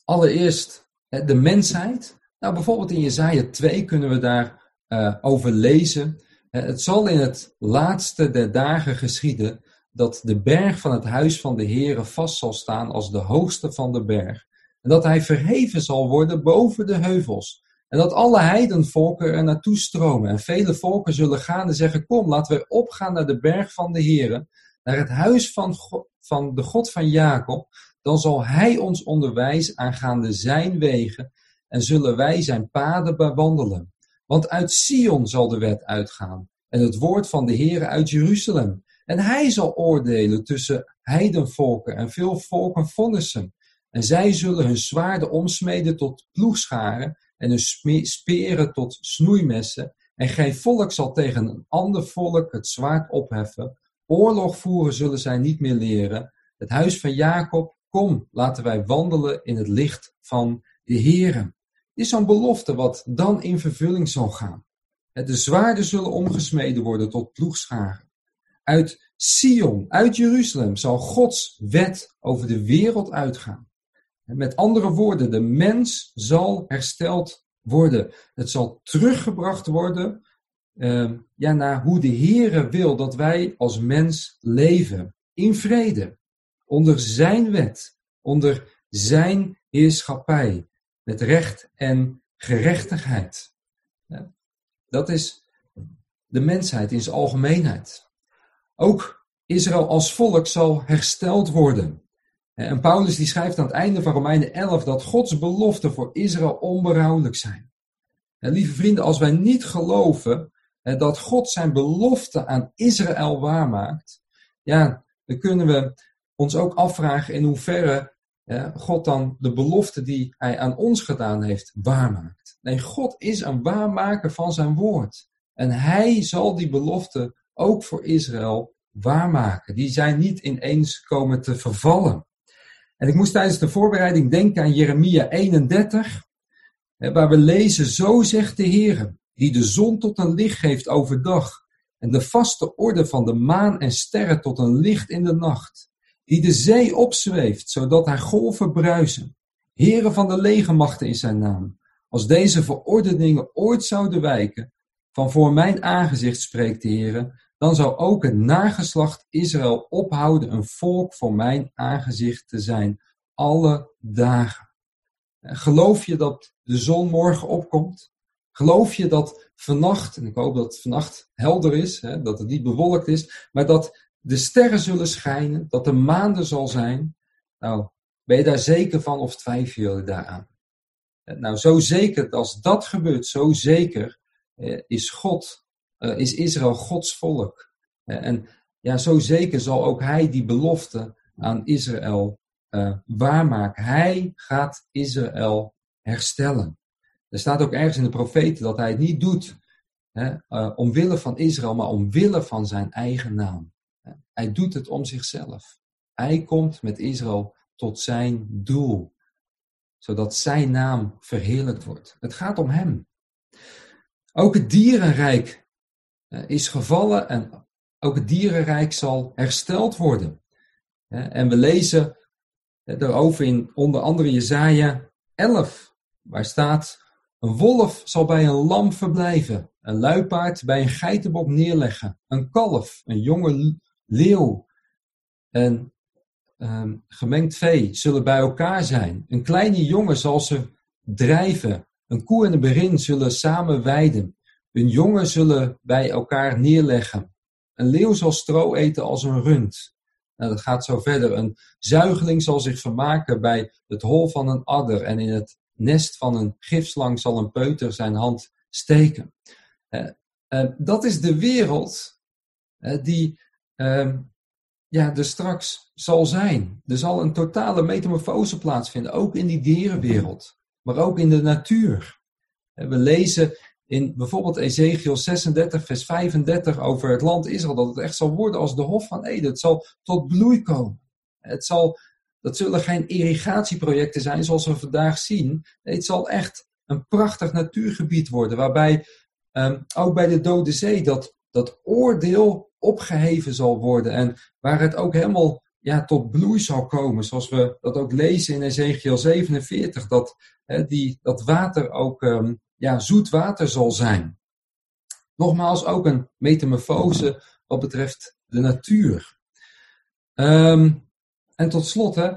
allereerst 0.04 0.90
de 1.10 1.36
mensheid. 1.36 2.18
Nou, 2.39 2.54
bijvoorbeeld 2.54 2.91
in 2.91 3.02
Jezaja 3.02 3.50
2 3.52 3.86
kunnen 3.86 4.10
we 4.10 4.19
daar 4.19 4.73
uh, 4.88 5.15
over 5.21 5.52
lezen. 5.52 6.21
Uh, 6.52 6.62
het 6.62 6.82
zal 6.82 7.08
in 7.08 7.19
het 7.19 7.56
laatste 7.60 8.30
der 8.32 8.52
dagen 8.52 8.95
geschieden 8.95 9.63
dat 9.91 10.19
de 10.23 10.41
berg 10.41 10.80
van 10.80 10.91
het 10.91 11.06
huis 11.06 11.41
van 11.41 11.56
de 11.56 11.65
Heere 11.65 12.06
vast 12.06 12.38
zal 12.38 12.54
staan 12.54 12.91
als 12.91 13.12
de 13.12 13.17
hoogste 13.17 13.71
van 13.71 13.91
de 13.91 14.06
berg. 14.06 14.45
En 14.82 14.89
dat 14.89 15.04
hij 15.04 15.21
verheven 15.21 15.82
zal 15.82 16.10
worden 16.10 16.43
boven 16.43 16.88
de 16.88 16.95
heuvels. 16.95 17.65
En 17.88 17.97
dat 17.97 18.13
alle 18.13 18.39
heidenvolken 18.39 19.34
er 19.34 19.43
naartoe 19.43 19.78
stromen. 19.78 20.30
En 20.30 20.39
vele 20.39 20.73
volken 20.73 21.13
zullen 21.13 21.39
gaan 21.39 21.67
en 21.67 21.76
zeggen: 21.76 22.06
Kom, 22.06 22.28
laten 22.28 22.58
we 22.58 22.67
opgaan 22.67 23.13
naar 23.13 23.28
de 23.28 23.39
berg 23.39 23.73
van 23.73 23.93
de 23.93 24.02
Heeren, 24.02 24.50
naar 24.84 24.97
het 24.97 25.10
huis 25.10 25.54
van, 25.54 25.75
van 26.19 26.56
de 26.56 26.63
God 26.63 26.92
van 26.92 27.10
Jacob. 27.10 27.67
Dan 28.02 28.17
zal 28.17 28.46
hij 28.46 28.77
ons 28.77 29.04
onderwijzen 29.04 29.77
aangaande 29.77 30.33
zijn 30.33 30.79
wegen 30.79 31.31
en 31.68 31.82
zullen 31.82 32.15
wij 32.15 32.42
zijn 32.42 32.70
paden 32.70 33.18
bewandelen. 33.18 33.94
Want 34.26 34.50
uit 34.50 34.72
Sion 34.72 35.28
zal 35.28 35.48
de 35.48 35.58
wet 35.58 35.84
uitgaan 35.84 36.50
en 36.70 36.82
het 36.82 36.98
woord 36.98 37.30
van 37.30 37.46
de 37.46 37.56
Heere 37.56 37.88
uit 37.88 38.10
Jeruzalem. 38.10 38.84
En 39.06 39.20
hij 39.20 39.50
zal 39.50 39.74
oordelen 39.74 40.44
tussen 40.44 40.96
heidenvolken 41.02 41.96
en 41.96 42.10
veel 42.10 42.40
volken 42.40 42.88
vonnissen. 42.88 43.54
En 43.90 44.04
zij 44.04 44.34
zullen 44.34 44.65
hun 44.65 44.78
zwaarden 44.78 45.32
omsmeden 45.32 45.98
tot 45.98 46.28
ploegscharen 46.32 47.18
en 47.38 47.50
hun 47.50 48.06
speren 48.06 48.74
tot 48.74 48.98
snoeimessen. 49.00 49.94
En 50.15 50.28
geen 50.28 50.56
volk 50.56 50.92
zal 50.92 51.13
tegen 51.13 51.48
een 51.48 51.65
ander 51.68 52.08
volk 52.08 52.52
het 52.52 52.68
zwaard 52.68 53.12
opheffen, 53.12 53.78
Oorlog 54.10 54.58
voeren 54.58 54.94
zullen 54.94 55.20
zij 55.20 55.38
niet 55.38 55.60
meer 55.60 55.74
leren. 55.74 56.34
Het 56.58 56.70
huis 56.70 57.00
van 57.00 57.13
Jacob, 57.13 57.76
kom, 57.90 58.28
laten 58.32 58.63
wij 58.63 58.86
wandelen 58.86 59.44
in 59.44 59.56
het 59.56 59.68
licht 59.68 60.15
van 60.22 60.63
de 60.84 61.02
Here. 61.02 61.56
Is 61.98 62.10
zo'n 62.10 62.25
belofte 62.25 62.75
wat 62.75 63.04
dan 63.06 63.43
in 63.43 63.60
vervulling 63.60 64.10
zal 64.10 64.29
gaan. 64.29 64.65
De 65.13 65.35
zwaarden 65.35 65.83
zullen 65.83 66.12
omgesmeden 66.12 66.83
worden 66.83 67.10
tot 67.10 67.33
ploegscharen. 67.33 68.10
Uit 68.63 69.12
Sion, 69.15 69.85
uit 69.87 70.15
Jeruzalem, 70.15 70.75
zal 70.75 70.98
Gods 70.98 71.62
wet 71.69 72.15
over 72.19 72.48
de 72.48 72.65
wereld 72.65 73.12
uitgaan. 73.12 73.69
Met 74.23 74.56
andere 74.56 74.89
woorden, 74.89 75.31
de 75.31 75.39
mens 75.39 76.12
zal 76.13 76.63
hersteld 76.67 77.45
worden. 77.62 78.13
Het 78.33 78.50
zal 78.50 78.79
teruggebracht 78.83 79.67
worden 79.67 80.21
uh, 80.75 81.12
ja, 81.35 81.54
naar 81.54 81.83
hoe 81.83 82.00
de 82.00 82.15
Heere 82.15 82.69
wil 82.69 82.95
dat 82.95 83.15
wij 83.15 83.54
als 83.58 83.79
mens 83.79 84.37
leven. 84.39 85.15
In 85.33 85.56
vrede. 85.56 86.17
Onder 86.65 87.00
zijn 87.00 87.52
wet. 87.52 87.98
Onder 88.21 88.81
zijn 88.89 89.60
heerschappij. 89.69 90.67
Met 91.08 91.22
recht 91.22 91.70
en 91.76 92.24
gerechtigheid. 92.36 93.54
Dat 94.90 95.10
is 95.10 95.44
de 96.26 96.40
mensheid 96.40 96.92
in 96.92 97.02
zijn 97.02 97.16
algemeenheid. 97.16 98.10
Ook 98.76 99.28
Israël 99.46 99.88
als 99.88 100.14
volk 100.14 100.48
zal 100.48 100.84
hersteld 100.86 101.50
worden. 101.50 102.10
En 102.54 102.82
Paulus 102.82 103.16
die 103.16 103.26
schrijft 103.26 103.60
aan 103.60 103.66
het 103.66 103.74
einde 103.74 104.02
van 104.02 104.14
Romeinen 104.14 104.54
11 104.54 104.84
dat 104.84 105.04
Gods 105.04 105.40
beloften 105.40 105.94
voor 105.94 106.10
Israël 106.14 106.54
onberouwelijk 106.54 107.36
zijn. 107.36 107.72
Lieve 108.40 108.74
vrienden, 108.74 109.04
als 109.04 109.18
wij 109.18 109.32
niet 109.32 109.66
geloven 109.66 110.52
dat 110.82 111.20
God 111.20 111.50
zijn 111.50 111.74
belofte 111.74 112.48
aan 112.48 112.72
Israël 112.76 113.40
waarmaakt, 113.40 114.22
ja, 114.62 115.06
dan 115.26 115.40
kunnen 115.40 115.68
we 115.68 115.94
ons 116.36 116.56
ook 116.56 116.74
afvragen 116.74 117.34
in 117.34 117.44
hoeverre 117.44 118.17
God 118.75 119.06
dan 119.06 119.35
de 119.39 119.54
belofte 119.54 120.02
die 120.02 120.35
hij 120.37 120.60
aan 120.60 120.77
ons 120.77 121.02
gedaan 121.02 121.43
heeft 121.43 121.71
waarmaakt. 121.81 122.58
Nee, 122.62 122.79
God 122.79 123.15
is 123.17 123.41
een 123.41 123.62
waarmaker 123.62 124.31
van 124.31 124.54
zijn 124.54 124.75
woord. 124.75 125.29
En 125.54 125.71
hij 125.71 126.23
zal 126.23 126.56
die 126.56 126.69
belofte 126.69 127.35
ook 127.54 127.83
voor 127.83 128.04
Israël 128.04 128.75
waarmaken. 128.91 129.75
Die 129.75 129.89
zijn 129.89 130.19
niet 130.19 130.39
ineens 130.39 131.00
komen 131.00 131.41
te 131.41 131.56
vervallen. 131.56 132.25
En 132.98 133.08
ik 133.08 133.15
moest 133.15 133.31
tijdens 133.31 133.60
de 133.60 133.69
voorbereiding 133.69 134.31
denken 134.31 134.63
aan 134.63 134.73
Jeremia 134.73 135.29
31, 135.29 136.25
waar 136.98 137.29
we 137.29 137.37
lezen, 137.37 137.85
zo 137.85 138.21
zegt 138.21 138.58
de 138.58 138.63
Heer, 138.63 139.15
die 139.33 139.52
de 139.52 139.63
zon 139.63 140.00
tot 140.00 140.17
een 140.17 140.33
licht 140.33 140.60
geeft 140.60 140.87
overdag 140.87 141.65
en 141.98 142.12
de 142.12 142.21
vaste 142.21 142.75
orde 142.75 143.06
van 143.06 143.25
de 143.25 143.33
maan 143.33 143.79
en 143.79 143.91
sterren 143.91 144.41
tot 144.41 144.60
een 144.60 144.75
licht 144.75 145.10
in 145.10 145.23
de 145.23 145.33
nacht, 145.33 145.89
die 146.28 146.42
de 146.42 146.54
zee 146.54 146.96
opzweeft, 146.96 147.69
zodat 147.69 148.06
haar 148.06 148.19
golven 148.19 148.71
bruisen. 148.71 149.36
Heren 149.73 150.13
van 150.13 150.28
de 150.28 150.42
legermachten 150.42 151.08
is 151.08 151.19
zijn 151.19 151.38
naam. 151.38 151.80
Als 152.08 152.28
deze 152.28 152.63
verordeningen 152.63 153.56
ooit 153.56 153.84
zouden 153.84 154.21
wijken, 154.21 154.73
van 155.12 155.32
voor 155.32 155.54
mijn 155.54 155.84
aangezicht 155.84 156.42
spreekt 156.42 156.82
de 156.82 156.88
Heer, 156.88 157.52
dan 157.58 157.75
zou 157.75 157.98
ook 157.98 158.23
het 158.23 158.36
nageslacht 158.36 159.25
Israël 159.30 159.86
ophouden 159.90 160.52
een 160.52 160.65
volk 160.65 161.13
voor 161.13 161.34
mijn 161.34 161.71
aangezicht 161.73 162.48
te 162.48 162.60
zijn, 162.60 163.02
alle 163.34 163.94
dagen. 164.00 164.69
Geloof 165.42 166.06
je 166.06 166.15
dat 166.15 166.54
de 166.63 166.78
zon 166.78 167.10
morgen 167.10 167.48
opkomt? 167.48 168.12
Geloof 168.52 168.94
je 168.94 169.08
dat 169.08 169.52
vannacht, 169.56 170.17
en 170.17 170.25
ik 170.25 170.36
hoop 170.36 170.56
dat 170.56 170.65
het 170.65 170.82
vannacht 170.82 171.30
helder 171.34 171.73
is, 171.73 172.02
hè, 172.02 172.21
dat 172.21 172.40
het 172.40 172.48
niet 172.48 172.63
bewolkt 172.63 173.08
is, 173.08 173.50
maar 173.52 173.65
dat 173.65 174.07
de 174.28 174.38
sterren 174.38 174.80
zullen 174.80 175.08
schijnen, 175.08 175.65
dat 175.69 175.86
de 175.86 175.92
maanden 175.92 176.46
zal 176.46 176.67
zijn? 176.67 177.15
Nou, 177.60 177.88
ben 178.23 178.38
je 178.38 178.44
daar 178.44 178.60
zeker 178.60 179.02
van 179.02 179.19
of 179.19 179.36
twijfel 179.36 179.98
je 179.98 180.04
daaraan? 180.04 180.48
Nou, 181.23 181.56
zo 181.56 181.80
zeker 181.80 182.30
als 182.30 182.62
dat 182.62 182.86
gebeurt, 182.86 183.25
zo 183.25 183.54
zeker 183.54 184.19
eh, 184.56 184.82
is 184.88 185.10
God 185.10 185.65
uh, 186.00 186.17
is 186.17 186.34
Israël 186.34 186.73
Gods 186.73 187.17
volk. 187.17 187.71
Uh, 188.06 188.25
en 188.25 188.48
ja, 188.80 188.98
zo 188.98 189.19
zeker 189.19 189.60
zal 189.60 189.86
ook 189.86 190.02
hij 190.02 190.30
die 190.30 190.46
belofte 190.46 191.15
aan 191.36 191.65
Israël 191.65 192.40
uh, 192.69 192.98
waarmaken. 193.06 193.84
Hij 193.84 194.32
gaat 194.36 194.88
Israël 194.92 195.75
herstellen. 196.02 196.78
Er 197.30 197.40
staat 197.40 197.62
ook 197.62 197.73
ergens 197.73 197.98
in 197.98 198.04
de 198.04 198.10
profeten 198.10 198.63
dat 198.63 198.78
hij 198.78 198.90
het 198.90 199.00
niet 199.00 199.21
doet 199.21 199.58
hè, 200.12 200.36
omwille 200.75 201.17
van 201.17 201.38
Israël, 201.38 201.75
maar 201.75 201.88
omwille 201.88 202.44
van 202.44 202.65
zijn 202.65 202.92
eigen 202.92 203.36
naam. 203.36 203.75
Hij 204.34 204.52
doet 204.52 204.74
het 204.74 204.88
om 204.88 205.06
zichzelf. 205.06 205.80
Hij 206.14 206.44
komt 206.44 206.82
met 206.82 207.00
Israël 207.00 207.56
tot 207.76 208.00
zijn 208.00 208.48
doel, 208.50 209.16
zodat 209.98 210.36
zijn 210.36 210.72
naam 210.72 211.18
verheerlijkt 211.20 211.84
wordt. 211.84 212.18
Het 212.20 212.34
gaat 212.34 212.60
om 212.60 212.70
hem. 212.70 213.08
Ook 214.34 214.54
het 214.54 214.70
dierenrijk 214.70 215.68
eh, 216.28 216.50
is 216.50 216.68
gevallen 216.68 217.30
en 217.30 217.68
ook 218.00 218.16
het 218.16 218.28
dierenrijk 218.28 218.94
zal 218.94 219.32
hersteld 219.36 219.98
worden. 219.98 220.42
En 221.08 221.50
we 221.50 221.58
lezen 221.58 222.18
daarover 222.84 223.46
in 223.46 223.72
onder 223.74 224.02
andere 224.02 224.32
Jezaja 224.32 225.12
11, 225.36 225.96
waar 226.22 226.46
staat: 226.46 227.00
Een 227.40 227.58
wolf 227.58 228.02
zal 228.06 228.26
bij 228.26 228.46
een 228.46 228.66
lam 228.66 228.94
verblijven, 228.94 229.72
een 229.82 230.00
luipaard 230.00 230.64
bij 230.66 230.82
een 230.82 230.90
geitenbok 230.90 231.48
neerleggen, 231.48 232.20
een 232.28 232.50
kalf, 232.50 233.02
een 233.06 233.22
jonge 233.22 233.80
leeuw 234.08 234.66
en 235.50 235.94
um, 236.58 237.04
gemengd 237.08 237.58
vee 237.58 237.94
zullen 237.94 238.24
bij 238.24 238.38
elkaar 238.38 238.84
zijn. 238.84 239.26
Een 239.28 239.44
kleine 239.44 239.86
jongen 239.86 240.18
zal 240.18 240.40
ze 240.40 240.72
drijven, 241.02 241.88
een 242.08 242.24
koe 242.24 242.46
en 242.46 242.54
een 242.54 242.60
berin 242.60 243.00
zullen 243.00 243.32
samen 243.32 243.84
weiden. 243.84 244.38
Hun 244.72 244.88
jongen 244.88 245.28
zullen 245.28 245.80
bij 245.82 246.10
elkaar 246.10 246.60
neerleggen. 246.60 247.36
Een 247.74 247.88
leeuw 247.88 248.14
zal 248.14 248.32
stro 248.32 248.76
eten 248.76 249.04
als 249.04 249.24
een 249.24 249.42
rund. 249.42 249.96
Nou, 250.36 250.52
dat 250.52 250.62
gaat 250.62 250.86
zo 250.86 251.00
verder. 251.00 251.32
Een 251.32 251.58
zuigeling 251.80 252.44
zal 252.44 252.60
zich 252.60 252.80
vermaken 252.80 253.42
bij 253.42 253.74
het 253.88 254.02
hol 254.02 254.30
van 254.30 254.48
een 254.48 254.64
adder. 254.64 255.02
En 255.02 255.20
in 255.20 255.30
het 255.30 255.58
nest 255.74 256.18
van 256.18 256.36
een 256.36 256.56
gifslang 256.60 257.20
zal 257.20 257.38
een 257.38 257.52
peuter 257.52 257.94
zijn 257.94 258.16
hand 258.16 258.52
steken. 258.70 259.34
Uh, 259.90 260.10
uh, 260.50 260.70
dat 260.78 261.04
is 261.04 261.22
de 261.22 261.36
wereld 261.36 262.20
uh, 262.80 263.04
die 263.04 263.40
ehm, 263.78 264.17
ja, 264.88 265.15
er 265.15 265.25
straks 265.25 265.92
zal 265.96 266.25
zijn. 266.25 266.82
Er 266.86 266.98
zal 266.98 267.21
een 267.21 267.34
totale 267.34 267.82
metamorfose 267.82 268.58
plaatsvinden, 268.58 269.12
ook 269.12 269.36
in 269.36 269.48
die 269.48 269.62
dierenwereld, 269.62 270.58
maar 270.82 270.98
ook 270.98 271.19
in 271.19 271.30
de 271.30 271.42
natuur. 271.42 272.19
We 272.73 272.98
lezen 272.98 273.58
in 273.86 274.13
bijvoorbeeld 274.17 274.58
Ezekiel 274.58 275.17
36, 275.17 275.86
vers 275.86 276.06
35 276.06 276.80
over 276.80 277.10
het 277.10 277.21
land 277.21 277.48
Israël, 277.48 277.75
dat 277.75 277.88
het 277.88 277.98
echt 277.98 278.15
zal 278.15 278.36
worden 278.36 278.60
als 278.60 278.75
de 278.75 278.82
Hof 278.82 279.08
van 279.08 279.25
Eden. 279.25 279.50
Het 279.50 279.60
zal 279.60 279.86
tot 280.04 280.28
bloei 280.28 280.62
komen. 280.62 281.02
Het 281.40 281.65
zal, 281.65 282.00
dat 282.42 282.58
zullen 282.58 282.80
geen 282.80 283.08
irrigatieprojecten 283.08 284.21
zijn 284.21 284.44
zoals 284.44 284.65
we 284.65 284.75
vandaag 284.75 285.17
zien. 285.17 285.65
Het 285.82 286.06
zal 286.06 286.30
echt 286.30 286.67
een 286.86 287.08
prachtig 287.08 287.54
natuurgebied 287.54 288.30
worden, 288.30 288.58
waarbij 288.58 289.06
um, 289.52 289.86
ook 289.96 290.13
bij 290.13 290.28
de 290.28 290.42
Dode 290.42 290.71
Zee 290.71 291.04
dat, 291.04 291.36
dat 291.52 291.79
oordeel 291.83 292.71
opgeheven 292.79 293.54
zal 293.54 293.79
worden 293.79 294.12
en 294.12 294.35
waar 294.60 294.79
het 294.79 294.95
ook 294.95 295.13
helemaal 295.13 295.63
ja, 295.79 296.06
tot 296.06 296.31
bloei 296.31 296.60
zal 296.60 296.85
komen, 296.85 297.23
zoals 297.23 297.50
we 297.50 297.77
dat 297.81 297.95
ook 297.95 298.12
lezen 298.12 298.56
in 298.56 298.62
Ezekiel 298.62 299.17
47, 299.17 300.08
dat, 300.08 300.35
hè, 300.65 300.85
die, 300.85 301.19
dat 301.21 301.43
water 301.43 301.91
ook 301.91 302.21
um, 302.21 302.62
ja, 302.75 303.00
zoet 303.00 303.29
water 303.29 303.67
zal 303.67 303.91
zijn. 303.91 304.39
Nogmaals, 305.35 305.85
ook 305.85 306.06
een 306.06 306.29
metamorfose 306.37 307.43
wat 307.67 307.79
betreft 307.79 308.37
de 308.45 308.60
natuur. 308.60 309.37
Um, 310.33 311.10
en 311.56 311.69
tot 311.69 311.85
slot, 311.85 312.15
hè, 312.15 312.31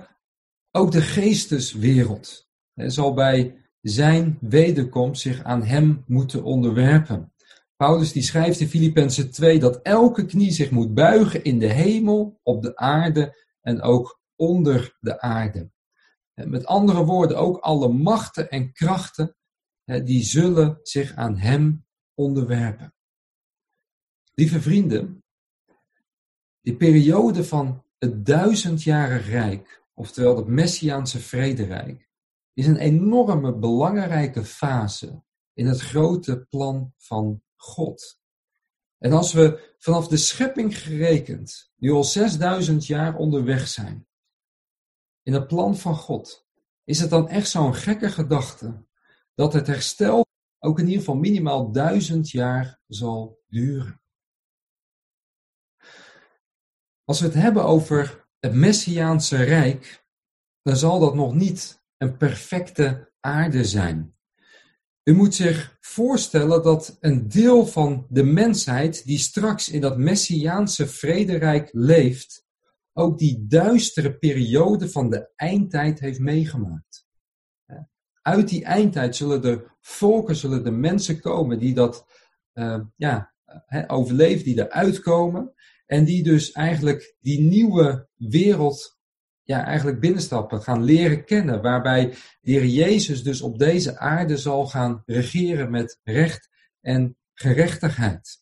ook 0.70 0.92
de 0.92 1.02
geesteswereld 1.02 2.48
hè, 2.74 2.90
zal 2.90 3.14
bij 3.14 3.60
zijn 3.80 4.38
wederkomst 4.40 5.22
zich 5.22 5.42
aan 5.42 5.62
hem 5.62 6.04
moeten 6.06 6.42
onderwerpen. 6.42 7.32
Paulus 7.80 8.12
die 8.12 8.22
schrijft 8.22 8.60
in 8.60 8.68
Filippenzen 8.68 9.30
2 9.30 9.58
dat 9.58 9.82
elke 9.82 10.26
knie 10.26 10.50
zich 10.52 10.70
moet 10.70 10.94
buigen 10.94 11.44
in 11.44 11.58
de 11.58 11.66
hemel, 11.66 12.40
op 12.42 12.62
de 12.62 12.76
aarde 12.76 13.36
en 13.60 13.82
ook 13.82 14.20
onder 14.36 14.96
de 15.00 15.20
aarde. 15.20 15.70
Met 16.34 16.66
andere 16.66 17.04
woorden, 17.04 17.36
ook 17.36 17.58
alle 17.58 17.88
machten 17.88 18.50
en 18.50 18.72
krachten 18.72 19.36
die 19.84 20.24
zullen 20.24 20.78
zich 20.82 21.14
aan 21.14 21.36
Hem 21.36 21.86
onderwerpen. 22.14 22.94
Lieve 24.34 24.60
vrienden, 24.60 25.24
die 26.60 26.76
periode 26.76 27.44
van 27.44 27.84
het 27.98 28.26
duizendjarig 28.26 29.28
rijk, 29.28 29.84
oftewel 29.94 30.36
het 30.36 30.46
Messiaanse 30.46 31.18
vrederijk, 31.18 32.08
is 32.52 32.66
een 32.66 32.78
enorme 32.78 33.58
belangrijke 33.58 34.44
fase 34.44 35.22
in 35.54 35.66
het 35.66 35.80
grote 35.80 36.46
plan 36.48 36.92
van 36.96 37.42
God. 37.60 38.20
En 38.98 39.12
als 39.12 39.32
we 39.32 39.74
vanaf 39.78 40.08
de 40.08 40.16
schepping 40.16 40.78
gerekend 40.78 41.72
nu 41.76 41.90
al 41.90 42.04
6000 42.04 42.86
jaar 42.86 43.16
onderweg 43.16 43.68
zijn 43.68 44.08
in 45.22 45.32
het 45.32 45.46
plan 45.46 45.76
van 45.76 45.96
God, 45.96 46.46
is 46.84 47.00
het 47.00 47.10
dan 47.10 47.28
echt 47.28 47.48
zo'n 47.48 47.74
gekke 47.74 48.10
gedachte 48.10 48.86
dat 49.34 49.52
het 49.52 49.66
herstel 49.66 50.26
ook 50.58 50.78
in 50.78 50.84
ieder 50.84 50.98
geval 50.98 51.16
minimaal 51.16 51.72
duizend 51.72 52.30
jaar 52.30 52.80
zal 52.86 53.42
duren. 53.46 54.00
Als 57.04 57.20
we 57.20 57.26
het 57.26 57.34
hebben 57.34 57.64
over 57.64 58.28
het 58.38 58.54
Messiaanse 58.54 59.42
Rijk, 59.42 60.06
dan 60.62 60.76
zal 60.76 60.98
dat 60.98 61.14
nog 61.14 61.34
niet 61.34 61.82
een 61.96 62.16
perfecte 62.16 63.12
aarde 63.20 63.64
zijn. 63.64 64.18
U 65.10 65.14
moet 65.14 65.34
zich 65.34 65.76
voorstellen 65.80 66.62
dat 66.62 66.96
een 67.00 67.28
deel 67.28 67.66
van 67.66 68.06
de 68.08 68.22
mensheid 68.22 69.04
die 69.04 69.18
straks 69.18 69.68
in 69.68 69.80
dat 69.80 69.98
Messiaanse 69.98 70.86
vrederijk 70.86 71.68
leeft, 71.72 72.46
ook 72.92 73.18
die 73.18 73.46
duistere 73.46 74.18
periode 74.18 74.90
van 74.90 75.10
de 75.10 75.32
eindtijd 75.36 76.00
heeft 76.00 76.18
meegemaakt. 76.18 77.06
Uit 78.22 78.48
die 78.48 78.64
eindtijd 78.64 79.16
zullen 79.16 79.42
de 79.42 79.70
volken, 79.80 80.36
zullen 80.36 80.64
de 80.64 80.70
mensen 80.70 81.20
komen 81.20 81.58
die 81.58 81.74
dat 81.74 82.06
uh, 82.54 82.80
ja, 82.96 83.34
overleven, 83.86 84.44
die 84.44 84.58
eruit 84.58 85.00
komen. 85.00 85.54
En 85.86 86.04
die 86.04 86.22
dus 86.22 86.52
eigenlijk 86.52 87.16
die 87.20 87.40
nieuwe 87.40 88.08
wereld 88.16 88.99
ja, 89.42 89.64
eigenlijk 89.64 90.00
binnenstappen, 90.00 90.62
gaan 90.62 90.84
leren 90.84 91.24
kennen. 91.24 91.62
Waarbij 91.62 92.08
de 92.40 92.50
Heer 92.50 92.66
Jezus 92.66 93.22
dus 93.22 93.40
op 93.40 93.58
deze 93.58 93.98
aarde 93.98 94.36
zal 94.36 94.66
gaan 94.66 95.02
regeren 95.06 95.70
met 95.70 95.98
recht 96.02 96.48
en 96.80 97.16
gerechtigheid. 97.34 98.38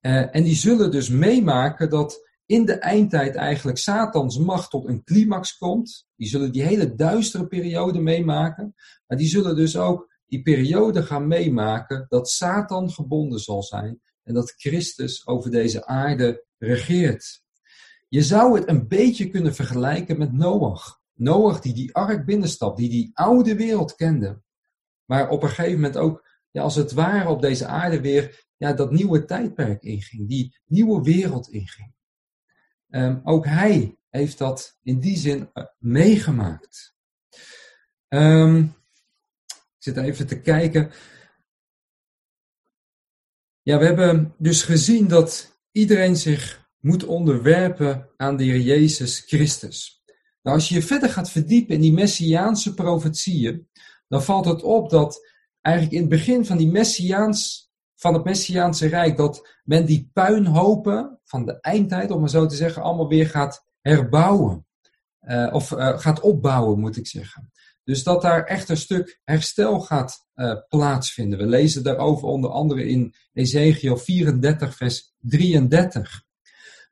Uh, 0.00 0.34
en 0.34 0.42
die 0.42 0.54
zullen 0.54 0.90
dus 0.90 1.08
meemaken 1.08 1.90
dat 1.90 2.30
in 2.46 2.64
de 2.64 2.74
eindtijd 2.74 3.34
eigenlijk 3.34 3.78
Satans 3.78 4.38
macht 4.38 4.70
tot 4.70 4.88
een 4.88 5.04
climax 5.04 5.56
komt. 5.56 6.06
Die 6.16 6.28
zullen 6.28 6.52
die 6.52 6.62
hele 6.62 6.94
duistere 6.94 7.46
periode 7.46 8.00
meemaken. 8.00 8.74
Maar 9.06 9.18
die 9.18 9.28
zullen 9.28 9.56
dus 9.56 9.76
ook 9.76 10.10
die 10.26 10.42
periode 10.42 11.02
gaan 11.02 11.26
meemaken 11.26 12.06
dat 12.08 12.28
Satan 12.28 12.90
gebonden 12.90 13.38
zal 13.38 13.62
zijn. 13.62 14.00
En 14.22 14.34
dat 14.34 14.54
Christus 14.56 15.26
over 15.26 15.50
deze 15.50 15.86
aarde 15.86 16.44
regeert. 16.58 17.41
Je 18.12 18.22
zou 18.22 18.58
het 18.58 18.68
een 18.68 18.88
beetje 18.88 19.28
kunnen 19.28 19.54
vergelijken 19.54 20.18
met 20.18 20.32
Noach. 20.32 21.00
Noach 21.12 21.60
die 21.60 21.74
die 21.74 21.94
ark 21.94 22.24
binnenstapt, 22.24 22.76
die 22.76 22.88
die 22.88 23.10
oude 23.14 23.56
wereld 23.56 23.94
kende. 23.94 24.42
Maar 25.04 25.28
op 25.28 25.42
een 25.42 25.48
gegeven 25.48 25.74
moment 25.74 25.96
ook, 25.96 26.28
ja, 26.50 26.62
als 26.62 26.74
het 26.74 26.92
ware 26.92 27.28
op 27.28 27.40
deze 27.40 27.66
aarde 27.66 28.00
weer 28.00 28.44
ja, 28.56 28.72
dat 28.72 28.90
nieuwe 28.90 29.24
tijdperk 29.24 29.82
inging. 29.82 30.28
Die 30.28 30.60
nieuwe 30.64 31.02
wereld 31.02 31.48
inging. 31.48 31.94
Um, 32.90 33.20
ook 33.24 33.46
hij 33.46 33.98
heeft 34.10 34.38
dat 34.38 34.78
in 34.82 35.00
die 35.00 35.16
zin 35.16 35.50
uh, 35.54 35.64
meegemaakt. 35.78 36.94
Um, 38.08 38.74
ik 39.48 39.78
zit 39.78 39.96
even 39.96 40.26
te 40.26 40.40
kijken. 40.40 40.90
Ja, 43.62 43.78
we 43.78 43.84
hebben 43.84 44.34
dus 44.38 44.62
gezien 44.62 45.08
dat 45.08 45.60
iedereen 45.70 46.16
zich 46.16 46.61
moet 46.82 47.04
onderwerpen 47.04 48.08
aan 48.16 48.36
de 48.36 48.44
Heer 48.44 48.60
Jezus 48.60 49.20
Christus. 49.20 50.02
Nou, 50.42 50.56
als 50.56 50.68
je 50.68 50.74
je 50.74 50.82
verder 50.82 51.08
gaat 51.08 51.30
verdiepen 51.30 51.74
in 51.74 51.80
die 51.80 51.92
messiaanse 51.92 52.74
profetieën, 52.74 53.68
dan 54.08 54.22
valt 54.22 54.44
het 54.44 54.62
op 54.62 54.90
dat 54.90 55.28
eigenlijk 55.60 55.94
in 55.94 56.00
het 56.00 56.10
begin 56.10 56.46
van, 56.46 56.56
die 56.56 56.70
messiaans, 56.70 57.70
van 57.94 58.14
het 58.14 58.24
messiaanse 58.24 58.86
rijk, 58.86 59.16
dat 59.16 59.58
men 59.64 59.86
die 59.86 60.10
puinhopen 60.12 61.20
van 61.24 61.46
de 61.46 61.60
eindtijd, 61.60 62.10
om 62.10 62.20
maar 62.20 62.28
zo 62.28 62.46
te 62.46 62.56
zeggen, 62.56 62.82
allemaal 62.82 63.08
weer 63.08 63.28
gaat 63.28 63.64
herbouwen. 63.80 64.66
Uh, 65.28 65.48
of 65.52 65.70
uh, 65.70 65.98
gaat 65.98 66.20
opbouwen, 66.20 66.80
moet 66.80 66.96
ik 66.96 67.06
zeggen. 67.06 67.52
Dus 67.84 68.02
dat 68.02 68.22
daar 68.22 68.44
echt 68.44 68.68
een 68.68 68.76
stuk 68.76 69.20
herstel 69.24 69.80
gaat 69.80 70.26
uh, 70.34 70.54
plaatsvinden. 70.68 71.38
We 71.38 71.46
lezen 71.46 71.82
daarover 71.82 72.28
onder 72.28 72.50
andere 72.50 72.88
in 72.88 73.14
Ezekiel 73.32 73.96
34, 73.96 74.76
vers 74.76 75.14
33. 75.18 76.24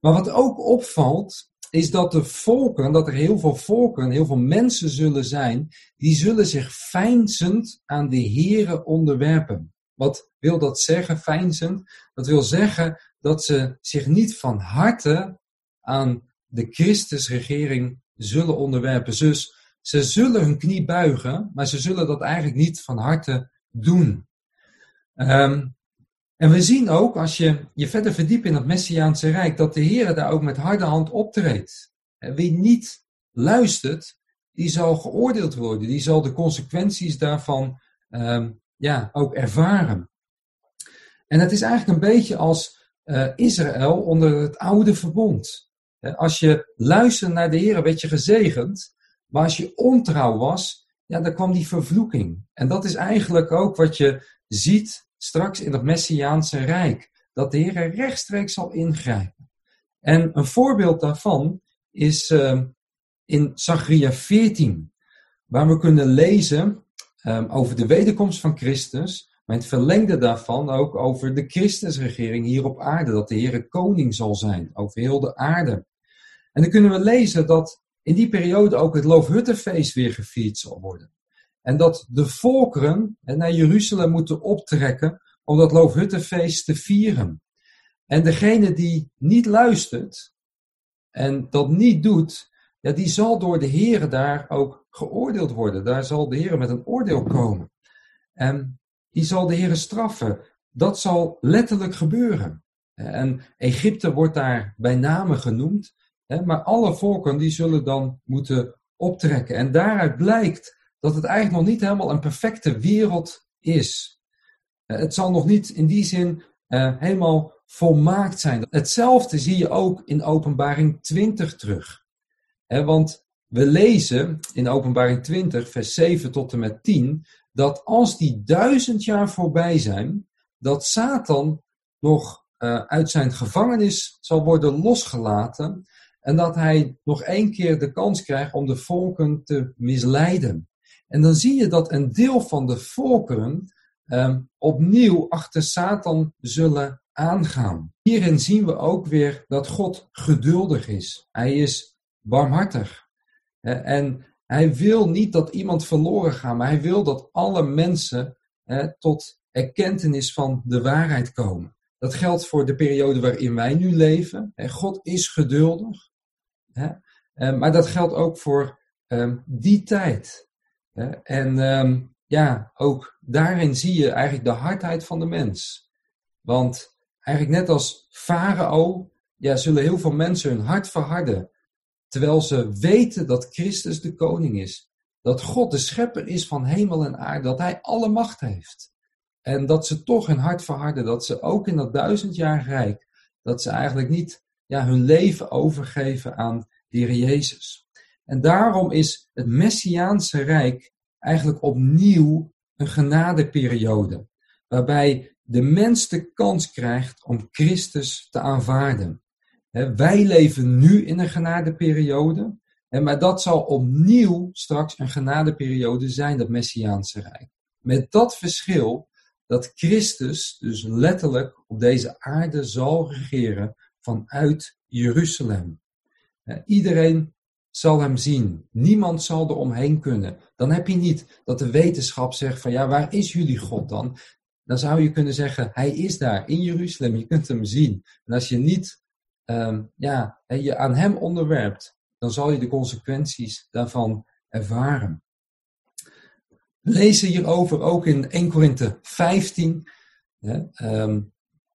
Maar 0.01 0.13
wat 0.13 0.31
ook 0.31 0.59
opvalt, 0.59 1.51
is 1.71 1.91
dat 1.91 2.13
de 2.13 2.25
volken, 2.25 2.93
dat 2.93 3.07
er 3.07 3.15
heel 3.15 3.39
veel 3.39 3.57
volken, 3.57 4.11
heel 4.11 4.27
veel 4.27 4.37
mensen 4.37 4.89
zullen 4.89 5.25
zijn, 5.25 5.69
die 5.97 6.15
zullen 6.15 6.47
zich 6.47 6.73
fijnzend 6.73 7.83
aan 7.85 8.09
de 8.09 8.31
Here 8.31 8.85
onderwerpen. 8.85 9.73
Wat 9.95 10.31
wil 10.39 10.59
dat 10.59 10.81
zeggen, 10.81 11.19
fijnzend? 11.19 11.91
Dat 12.15 12.27
wil 12.27 12.43
zeggen 12.43 13.01
dat 13.21 13.45
ze 13.45 13.79
zich 13.81 14.07
niet 14.07 14.39
van 14.39 14.59
harte 14.59 15.39
aan 15.81 16.23
de 16.47 16.67
Christusregering 16.71 18.01
zullen 18.15 18.57
onderwerpen. 18.57 19.19
Dus 19.19 19.55
ze 19.81 20.03
zullen 20.03 20.43
hun 20.43 20.59
knie 20.59 20.85
buigen, 20.85 21.51
maar 21.55 21.67
ze 21.67 21.79
zullen 21.79 22.07
dat 22.07 22.21
eigenlijk 22.21 22.57
niet 22.57 22.83
van 22.83 22.99
harte 22.99 23.51
doen. 23.71 24.27
Um, 25.15 25.77
en 26.41 26.51
we 26.51 26.63
zien 26.63 26.89
ook, 26.89 27.17
als 27.17 27.37
je 27.37 27.67
je 27.75 27.89
verder 27.89 28.13
verdiept 28.13 28.45
in 28.45 28.55
het 28.55 28.67
Messiaanse 28.67 29.31
Rijk, 29.31 29.57
dat 29.57 29.75
de 29.75 29.81
Heer 29.81 30.15
daar 30.15 30.31
ook 30.31 30.43
met 30.43 30.57
harde 30.57 30.85
hand 30.85 31.11
optreedt. 31.11 31.93
Wie 32.19 32.53
niet 32.53 33.05
luistert, 33.31 34.17
die 34.53 34.69
zal 34.69 34.97
geoordeeld 34.97 35.55
worden. 35.55 35.89
Die 35.89 36.01
zal 36.01 36.23
de 36.23 36.33
consequenties 36.33 37.19
daarvan 37.19 37.81
um, 38.09 38.61
ja, 38.77 39.11
ook 39.13 39.35
ervaren. 39.35 40.11
En 41.27 41.41
het 41.41 41.53
is 41.53 41.63
eigenlijk 41.63 42.03
een 42.03 42.11
beetje 42.11 42.37
als 42.37 42.91
uh, 43.05 43.29
Israël 43.37 44.03
onder 44.03 44.37
het 44.37 44.59
oude 44.59 44.95
verbond. 44.95 45.71
Als 46.01 46.39
je 46.39 46.73
luisterde 46.77 47.35
naar 47.35 47.51
de 47.51 47.57
Heer, 47.57 47.83
werd 47.83 48.01
je 48.01 48.09
gezegend. 48.09 48.95
Maar 49.27 49.43
als 49.43 49.57
je 49.57 49.77
ontrouw 49.77 50.37
was, 50.37 50.89
ja, 51.07 51.21
dan 51.21 51.35
kwam 51.35 51.53
die 51.53 51.69
vervloeking. 51.69 52.47
En 52.53 52.69
dat 52.69 52.85
is 52.85 52.95
eigenlijk 52.95 53.53
ook 53.53 53.77
wat 53.77 53.97
je 53.97 54.39
ziet 54.47 55.09
straks 55.23 55.61
in 55.61 55.73
het 55.73 55.83
Messiaanse 55.83 56.59
Rijk. 56.59 57.11
Dat 57.33 57.51
de 57.51 57.59
Heer 57.59 57.95
rechtstreeks 57.95 58.53
zal 58.53 58.73
ingrijpen. 58.73 59.51
En 60.01 60.31
een 60.33 60.47
voorbeeld 60.47 61.01
daarvan 61.01 61.61
is 61.91 62.31
uh, 62.31 62.63
in 63.25 63.53
Zachariah 63.55 64.13
14, 64.13 64.93
waar 65.45 65.69
we 65.69 65.79
kunnen 65.79 66.07
lezen 66.07 66.85
um, 67.23 67.47
over 67.47 67.77
de 67.77 67.87
wederkomst 67.87 68.41
van 68.41 68.57
Christus, 68.57 69.31
maar 69.45 69.57
het 69.57 69.67
verlengde 69.67 70.19
daarvan 70.19 70.71
ook 70.71 70.97
over 70.97 71.35
de 71.35 71.45
Christusregering 71.47 72.47
hier 72.47 72.65
op 72.65 72.81
aarde, 72.81 73.11
dat 73.11 73.29
de 73.29 73.35
Heer 73.35 73.69
koning 73.69 74.15
zal 74.15 74.35
zijn 74.35 74.71
over 74.73 75.01
heel 75.01 75.21
de 75.21 75.37
aarde. 75.37 75.87
En 76.53 76.63
dan 76.63 76.71
kunnen 76.71 76.91
we 76.91 77.01
lezen 77.01 77.47
dat 77.47 77.83
in 78.03 78.15
die 78.15 78.29
periode 78.29 78.77
ook 78.77 78.95
het 78.95 79.05
Loofhuttenfeest 79.05 79.95
weer 79.95 80.13
gevierd 80.13 80.59
zal 80.59 80.81
worden. 80.81 81.13
En 81.63 81.77
dat 81.77 82.07
de 82.09 82.27
volkeren 82.27 83.19
naar 83.21 83.53
Jeruzalem 83.53 84.11
moeten 84.11 84.41
optrekken 84.41 85.21
om 85.45 85.59
dat 85.59 85.73
Loofhuttenfeest 85.73 86.65
te 86.65 86.75
vieren. 86.75 87.43
En 88.07 88.23
degene 88.23 88.73
die 88.73 89.11
niet 89.17 89.47
luistert 89.47 90.33
en 91.11 91.51
dat 91.51 91.69
niet 91.69 92.03
doet, 92.03 92.51
ja, 92.81 92.93
die 92.93 93.09
zal 93.09 93.39
door 93.39 93.59
de 93.59 93.67
Heer 93.67 94.09
daar 94.09 94.45
ook 94.49 94.87
geoordeeld 94.91 95.51
worden. 95.51 95.85
Daar 95.85 96.05
zal 96.05 96.29
de 96.29 96.37
Heer 96.37 96.59
met 96.59 96.71
een 96.71 96.87
oordeel 96.87 97.23
komen. 97.23 97.71
En 98.33 98.81
die 99.11 99.25
zal 99.25 99.47
de 99.47 99.55
Heer 99.55 99.77
straffen. 99.77 100.41
Dat 100.71 100.99
zal 100.99 101.39
letterlijk 101.41 101.95
gebeuren. 101.95 102.65
En 102.95 103.41
Egypte 103.57 104.13
wordt 104.13 104.35
daar 104.35 104.75
bij 104.77 104.95
name 104.95 105.37
genoemd. 105.37 105.95
Maar 106.45 106.63
alle 106.63 106.95
volken 106.95 107.39
die 107.39 107.51
zullen 107.51 107.85
dan 107.85 108.21
moeten 108.25 108.81
optrekken. 108.97 109.57
En 109.57 109.73
daaruit 109.73 110.17
blijkt 110.17 110.80
dat 111.01 111.15
het 111.15 111.25
eigenlijk 111.25 111.57
nog 111.57 111.73
niet 111.73 111.81
helemaal 111.81 112.11
een 112.11 112.21
perfecte 112.21 112.79
wereld 112.79 113.47
is. 113.61 114.21
Eh, 114.87 114.99
het 114.99 115.15
zal 115.15 115.31
nog 115.31 115.47
niet 115.47 115.69
in 115.69 115.87
die 115.87 116.05
zin 116.05 116.43
uh, 116.69 116.95
helemaal 116.99 117.53
volmaakt 117.67 118.41
zijn. 118.41 118.67
Hetzelfde 118.71 119.39
zie 119.39 119.57
je 119.57 119.69
ook 119.69 120.03
in 120.05 120.23
Openbaring 120.23 121.03
20 121.03 121.57
terug. 121.57 122.05
Want 122.67 123.25
we 123.47 123.67
lezen 123.67 124.39
in 124.53 124.69
Openbaring 124.69 125.23
20, 125.23 125.71
vers 125.71 125.95
7 125.95 126.33
tot 126.33 126.53
en 126.53 126.59
met 126.59 126.83
10, 126.83 127.27
dat 127.53 127.85
als 127.85 128.19
die 128.19 128.43
duizend 128.45 129.05
jaar 129.05 129.31
voorbij 129.31 129.79
zijn, 129.79 130.29
dat 130.59 130.85
Satan 130.85 131.63
nog 131.99 132.45
uh, 132.59 132.81
uit 132.81 133.11
zijn 133.11 133.33
gevangenis 133.33 134.19
zal 134.21 134.45
worden 134.45 134.83
losgelaten 134.83 135.85
en 136.21 136.37
dat 136.37 136.55
hij 136.55 136.99
nog 137.05 137.23
één 137.23 137.51
keer 137.51 137.79
de 137.79 137.93
kans 137.93 138.23
krijgt 138.23 138.55
om 138.55 138.67
de 138.67 138.77
volken 138.77 139.45
te 139.45 139.73
misleiden. 139.77 140.69
En 141.11 141.23
dan 141.23 141.35
zie 141.35 141.55
je 141.55 141.67
dat 141.67 141.93
een 141.93 142.13
deel 142.13 142.41
van 142.41 142.67
de 142.67 142.77
volkeren 142.77 143.73
um, 144.07 144.51
opnieuw 144.59 145.29
achter 145.29 145.63
Satan 145.63 146.35
zullen 146.39 147.03
aangaan. 147.13 147.93
Hierin 148.03 148.41
zien 148.41 148.67
we 148.67 148.77
ook 148.77 149.07
weer 149.07 149.45
dat 149.49 149.69
God 149.69 150.09
geduldig 150.13 150.89
is. 150.89 151.29
Hij 151.31 151.57
is 151.57 151.97
barmhartig. 152.21 153.09
En 153.61 154.27
hij 154.47 154.75
wil 154.75 155.09
niet 155.09 155.33
dat 155.33 155.55
iemand 155.55 155.87
verloren 155.87 156.33
gaat, 156.33 156.57
maar 156.57 156.69
hij 156.69 156.81
wil 156.81 157.05
dat 157.05 157.29
alle 157.33 157.63
mensen 157.63 158.39
tot 158.99 159.41
erkentenis 159.51 160.33
van 160.33 160.63
de 160.65 160.83
waarheid 160.83 161.33
komen. 161.33 161.77
dat 161.99 162.15
geldt 162.15 162.47
voor 162.47 162.67
de 162.67 162.75
periode 162.75 163.21
waarin 163.21 163.55
wij 163.55 163.75
nu 163.75 163.97
leven. 163.97 164.53
God 164.57 164.99
is 165.03 165.29
geduldig. 165.29 166.09
Ehm, 167.35 167.59
maar 167.59 167.73
dat 167.73 167.87
geldt 167.87 168.15
ook 168.15 168.39
voor 168.39 168.79
ehm, 169.07 169.39
die 169.47 169.83
tijd. 169.83 170.50
En 171.23 171.59
ehm, 171.59 172.01
ja, 172.27 172.71
ook 172.75 173.19
daarin 173.21 173.77
zie 173.77 173.95
je 173.95 174.11
eigenlijk 174.11 174.45
de 174.45 174.51
hardheid 174.51 175.05
van 175.05 175.19
de 175.19 175.27
mens. 175.27 175.91
Want 176.41 176.97
eigenlijk 177.21 177.59
net 177.59 177.69
als 177.69 178.07
Farao, 178.11 179.11
ja, 179.37 179.57
zullen 179.57 179.83
heel 179.83 179.99
veel 179.99 180.13
mensen 180.13 180.51
hun 180.51 180.61
hart 180.61 180.89
verharden. 180.89 181.51
Terwijl 182.09 182.41
ze 182.41 182.79
weten 182.79 183.27
dat 183.27 183.47
Christus 183.51 184.01
de 184.01 184.15
koning 184.15 184.61
is. 184.61 184.91
Dat 185.23 185.43
God 185.43 185.71
de 185.71 185.79
schepper 185.79 186.27
is 186.27 186.47
van 186.47 186.65
hemel 186.65 187.05
en 187.05 187.19
aarde. 187.19 187.49
Dat 187.49 187.59
hij 187.59 187.81
alle 187.81 188.09
macht 188.09 188.41
heeft. 188.41 188.93
En 189.41 189.67
dat 189.67 189.87
ze 189.87 190.03
toch 190.03 190.27
hun 190.27 190.39
hart 190.39 190.65
verharden. 190.65 191.05
Dat 191.05 191.25
ze 191.25 191.43
ook 191.43 191.69
in 191.69 191.77
dat 191.77 191.93
duizend 191.93 192.37
jaar 192.37 192.65
rijk. 192.65 193.09
Dat 193.43 193.63
ze 193.63 193.71
eigenlijk 193.71 194.09
niet 194.09 194.45
ja, 194.67 194.87
hun 194.87 195.03
leven 195.05 195.51
overgeven 195.51 196.37
aan 196.37 196.69
de 196.89 196.99
Heer 196.99 197.13
Jezus. 197.13 197.89
En 198.31 198.41
daarom 198.41 198.91
is 198.91 199.29
het 199.33 199.47
Messiaanse 199.47 200.43
Rijk 200.43 200.93
eigenlijk 201.19 201.63
opnieuw 201.63 202.53
een 202.77 202.87
genadeperiode. 202.87 204.27
Waarbij 204.69 205.37
de 205.43 205.63
mens 205.63 206.09
de 206.09 206.33
kans 206.33 206.73
krijgt 206.73 207.25
om 207.25 207.49
Christus 207.51 208.29
te 208.31 208.41
aanvaarden. 208.41 209.23
wij 209.97 210.25
leven 210.25 210.79
nu 210.79 211.07
in 211.07 211.19
een 211.19 211.29
genadeperiode. 211.29 212.59
Maar 212.89 213.19
dat 213.19 213.43
zal 213.43 213.61
opnieuw 213.61 214.49
straks 214.53 214.99
een 214.99 215.09
genadeperiode 215.09 216.09
zijn, 216.09 216.39
dat 216.39 216.49
Messiaanse 216.49 217.21
Rijk. 217.21 217.49
Met 217.79 218.11
dat 218.11 218.37
verschil 218.37 219.09
dat 219.47 219.73
Christus 219.75 220.57
dus 220.59 220.83
letterlijk 220.83 221.65
op 221.67 221.81
deze 221.81 222.21
aarde 222.21 222.65
zal 222.65 223.13
regeren 223.13 223.75
vanuit 224.01 224.79
Jeruzalem. 224.87 225.81
Iedereen 226.65 227.35
zal 227.71 228.01
hem 228.01 228.17
zien. 228.17 228.69
Niemand 228.71 229.23
zal 229.23 229.49
er 229.49 229.57
omheen 229.57 230.01
kunnen. 230.01 230.39
Dan 230.57 230.71
heb 230.71 230.89
je 230.89 230.97
niet 230.97 231.41
dat 231.45 231.59
de 231.59 231.71
wetenschap 231.71 232.33
zegt 232.33 232.61
van 232.61 232.71
ja, 232.71 232.89
waar 232.89 233.13
is 233.13 233.33
jullie 233.33 233.59
God 233.59 233.89
dan? 233.89 234.19
Dan 234.65 234.79
zou 234.79 235.01
je 235.01 235.13
kunnen 235.13 235.35
zeggen, 235.35 235.71
hij 235.73 235.91
is 235.91 236.19
daar 236.19 236.49
in 236.49 236.63
Jeruzalem, 236.63 237.17
je 237.17 237.27
kunt 237.27 237.49
hem 237.49 237.65
zien. 237.65 238.05
En 238.25 238.35
als 238.35 238.49
je 238.49 238.59
niet 238.59 239.03
um, 239.45 239.93
ja, 239.97 240.43
je 240.47 240.77
aan 240.77 240.95
hem 240.95 241.17
onderwerpt, 241.17 241.97
dan 242.19 242.31
zal 242.31 242.51
je 242.51 242.59
de 242.59 242.69
consequenties 242.69 243.69
daarvan 243.71 244.25
ervaren. 244.49 245.23
We 246.81 246.91
lezen 246.91 247.29
hierover 247.29 247.81
ook 247.81 248.07
in 248.07 248.31
1 248.31 248.49
Korinthe 248.49 248.99
15. 249.03 249.89
Hè, 250.39 250.63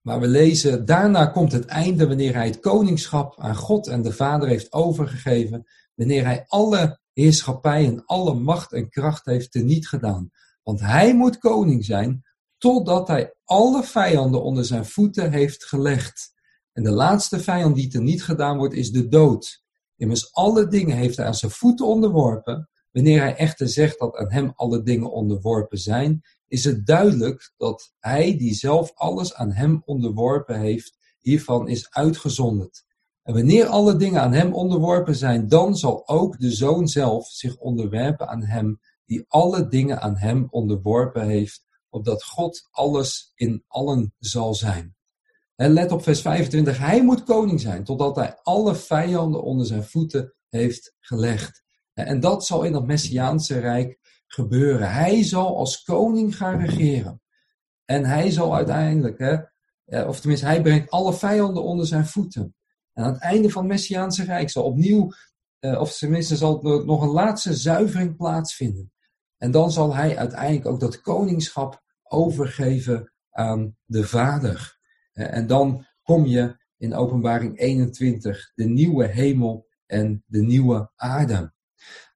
maar 0.05 0.19
we 0.19 0.27
lezen, 0.27 0.85
daarna 0.85 1.25
komt 1.25 1.51
het 1.51 1.65
einde 1.65 2.07
wanneer 2.07 2.33
hij 2.33 2.45
het 2.45 2.59
koningschap 2.59 3.39
aan 3.39 3.55
God 3.55 3.87
en 3.87 4.01
de 4.01 4.11
Vader 4.11 4.47
heeft 4.47 4.73
overgegeven, 4.73 5.65
wanneer 5.95 6.25
hij 6.25 6.45
alle 6.47 6.99
heerschappij 7.13 7.85
en 7.85 8.05
alle 8.05 8.33
macht 8.33 8.71
en 8.71 8.89
kracht 8.89 9.25
heeft 9.25 9.51
teniet 9.51 9.87
gedaan. 9.87 10.31
Want 10.63 10.79
hij 10.79 11.15
moet 11.15 11.37
koning 11.37 11.85
zijn 11.85 12.23
totdat 12.57 13.07
hij 13.07 13.33
alle 13.43 13.83
vijanden 13.83 14.43
onder 14.43 14.65
zijn 14.65 14.85
voeten 14.85 15.31
heeft 15.31 15.65
gelegd. 15.65 16.33
En 16.73 16.83
de 16.83 16.91
laatste 16.91 17.39
vijand 17.39 17.75
die 17.75 17.87
teniet 17.87 18.23
gedaan 18.23 18.57
wordt 18.57 18.73
is 18.73 18.91
de 18.91 19.07
dood. 19.07 19.63
Immers 19.95 20.33
alle 20.33 20.67
dingen 20.67 20.97
heeft 20.97 21.17
hij 21.17 21.25
aan 21.25 21.35
zijn 21.35 21.51
voeten 21.51 21.85
onderworpen. 21.85 22.69
Wanneer 22.91 23.21
hij 23.21 23.35
echter 23.35 23.69
zegt 23.69 23.99
dat 23.99 24.15
aan 24.15 24.31
hem 24.31 24.51
alle 24.55 24.83
dingen 24.83 25.11
onderworpen 25.11 25.77
zijn, 25.77 26.21
is 26.47 26.63
het 26.63 26.85
duidelijk 26.85 27.53
dat 27.57 27.93
hij 27.99 28.37
die 28.37 28.53
zelf 28.53 28.91
alles 28.93 29.33
aan 29.33 29.51
hem 29.51 29.81
onderworpen 29.85 30.59
heeft, 30.59 30.97
hiervan 31.19 31.67
is 31.67 31.89
uitgezonderd. 31.89 32.84
En 33.25 33.33
wanneer 33.33 33.65
alle 33.65 33.95
dingen 33.95 34.21
aan 34.21 34.33
hem 34.33 34.53
onderworpen 34.53 35.15
zijn, 35.15 35.47
dan 35.47 35.75
zal 35.75 36.07
ook 36.07 36.39
de 36.39 36.51
zoon 36.51 36.87
zelf 36.87 37.27
zich 37.27 37.57
onderwerpen 37.57 38.27
aan 38.27 38.43
hem, 38.43 38.79
die 39.05 39.25
alle 39.27 39.67
dingen 39.67 40.01
aan 40.01 40.17
hem 40.17 40.47
onderworpen 40.49 41.27
heeft, 41.27 41.65
opdat 41.89 42.23
God 42.23 42.67
alles 42.71 43.31
in 43.35 43.63
allen 43.67 44.13
zal 44.19 44.53
zijn. 44.53 44.95
En 45.55 45.71
let 45.71 45.91
op 45.91 46.03
vers 46.03 46.21
25, 46.21 46.77
hij 46.77 47.03
moet 47.03 47.23
koning 47.23 47.61
zijn, 47.61 47.83
totdat 47.83 48.15
hij 48.15 48.39
alle 48.43 48.75
vijanden 48.75 49.43
onder 49.43 49.65
zijn 49.65 49.83
voeten 49.83 50.33
heeft 50.49 50.95
gelegd. 50.99 51.63
En 51.93 52.19
dat 52.19 52.45
zal 52.45 52.63
in 52.63 52.71
dat 52.71 52.85
Messiaanse 52.85 53.59
Rijk 53.59 53.99
gebeuren. 54.27 54.91
Hij 54.91 55.23
zal 55.23 55.57
als 55.57 55.83
koning 55.83 56.37
gaan 56.37 56.59
regeren. 56.59 57.21
En 57.85 58.05
hij 58.05 58.31
zal 58.31 58.55
uiteindelijk, 58.55 59.19
eh, 59.19 60.07
of 60.07 60.19
tenminste, 60.19 60.45
hij 60.45 60.61
brengt 60.61 60.91
alle 60.91 61.13
vijanden 61.13 61.63
onder 61.63 61.87
zijn 61.87 62.05
voeten. 62.05 62.55
Aan 62.95 63.13
het 63.13 63.21
einde 63.21 63.49
van 63.49 63.63
het 63.63 63.71
Messiaanse 63.71 64.23
Rijk 64.23 64.49
zal 64.49 64.63
opnieuw, 64.63 65.11
eh, 65.59 65.79
of 65.79 65.97
tenminste 65.97 66.35
zal 66.35 66.61
nog 66.85 67.01
een 67.01 67.09
laatste 67.09 67.53
zuivering 67.53 68.15
plaatsvinden. 68.15 68.91
En 69.37 69.51
dan 69.51 69.71
zal 69.71 69.95
hij 69.95 70.17
uiteindelijk 70.17 70.65
ook 70.65 70.79
dat 70.79 71.01
koningschap 71.01 71.83
overgeven 72.03 73.11
aan 73.29 73.77
de 73.85 74.03
Vader. 74.07 74.77
Eh, 75.13 75.33
en 75.33 75.47
dan 75.47 75.85
kom 76.03 76.25
je 76.25 76.63
in 76.77 76.93
Openbaring 76.93 77.59
21, 77.59 78.51
de 78.55 78.65
nieuwe 78.65 79.07
hemel 79.07 79.67
en 79.85 80.23
de 80.27 80.41
nieuwe 80.41 80.91
aarde. 80.95 81.53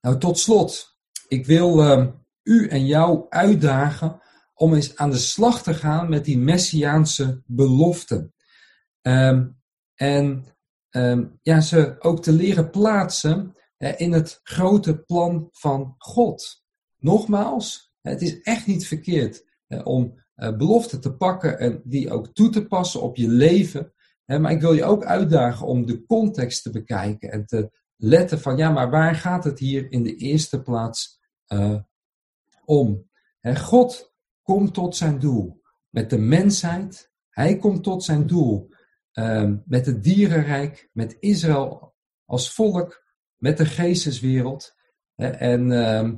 Nou, 0.02 0.18
tot 0.18 0.40
slot, 0.40 0.98
ik 1.28 1.46
wil 1.46 1.84
uh, 1.84 2.08
u 2.44 2.68
en 2.68 2.86
jou 2.86 3.26
uitdagen 3.30 4.22
om 4.54 4.74
eens 4.74 4.96
aan 4.96 5.12
de 5.12 5.18
slag 5.18 5.64
te 5.64 5.74
gaan 5.74 6.10
met 6.10 6.26
die 6.26 6.38
messiaanse 6.38 7.42
beloften. 7.46 8.34
Um, 9.02 9.58
en 9.96 10.46
um, 10.92 11.40
ja, 11.42 11.62
ze 11.62 11.96
ook 12.00 12.24
te 12.24 12.32
leren 12.32 12.70
plaatsen 12.70 13.56
in 13.98 14.12
het 14.12 14.40
grote 14.44 14.98
plan 14.98 15.48
van 15.52 15.96
God. 15.98 16.64
Nogmaals, 16.98 17.94
het 18.02 18.22
is 18.22 18.42
echt 18.42 18.68
niet 18.68 18.88
verkeerd 18.88 19.46
om 19.84 20.24
uh, 20.36 20.58
beloften 20.58 21.02
te 21.02 21.16
pakken 21.16 21.60
en 21.60 21.82
die 21.84 22.12
ook 22.12 22.34
toe 22.34 22.50
te 22.50 22.68
passen 22.68 23.02
op 23.02 23.16
je 23.16 23.28
leven. 23.28 23.94
maar 24.26 24.52
ik 24.52 24.62
wil 24.62 24.74
je 24.74 24.84
ook 24.84 25.06
uitdagen 25.06 25.68
om 25.68 25.86
de 25.86 26.06
context 26.06 26.64
te 26.64 26.70
bekijken 26.70 27.32
en 27.32 27.46
te 27.46 27.72
letten 27.96 28.40
van 28.40 28.58
ja, 28.58 28.70
maar 28.70 28.90
waar 28.90 29.16
gaat 29.16 29.44
het 29.44 29.60
hier 29.60 29.92
in 29.92 30.04
de 30.04 30.16
eerste 30.16 30.62
plaats 30.62 31.20
uh, 31.48 31.80
om. 32.66 33.10
God 33.56 34.14
komt 34.42 34.74
tot 34.74 34.96
zijn 34.96 35.20
doel 35.20 35.62
met 35.90 36.10
de 36.10 36.18
mensheid. 36.18 37.12
Hij 37.30 37.58
komt 37.58 37.84
tot 37.84 38.04
zijn 38.04 38.28
doel 38.28 38.74
uh, 39.20 39.54
met 39.66 39.86
het 39.86 40.04
dierenrijk, 40.04 40.90
met 40.94 41.18
Israël 41.20 41.94
als 42.26 42.54
volk, 42.54 43.04
met 43.38 43.58
de 43.58 43.66
geesteswereld. 43.66 44.76
en 45.16 45.72
uh, 45.72 46.10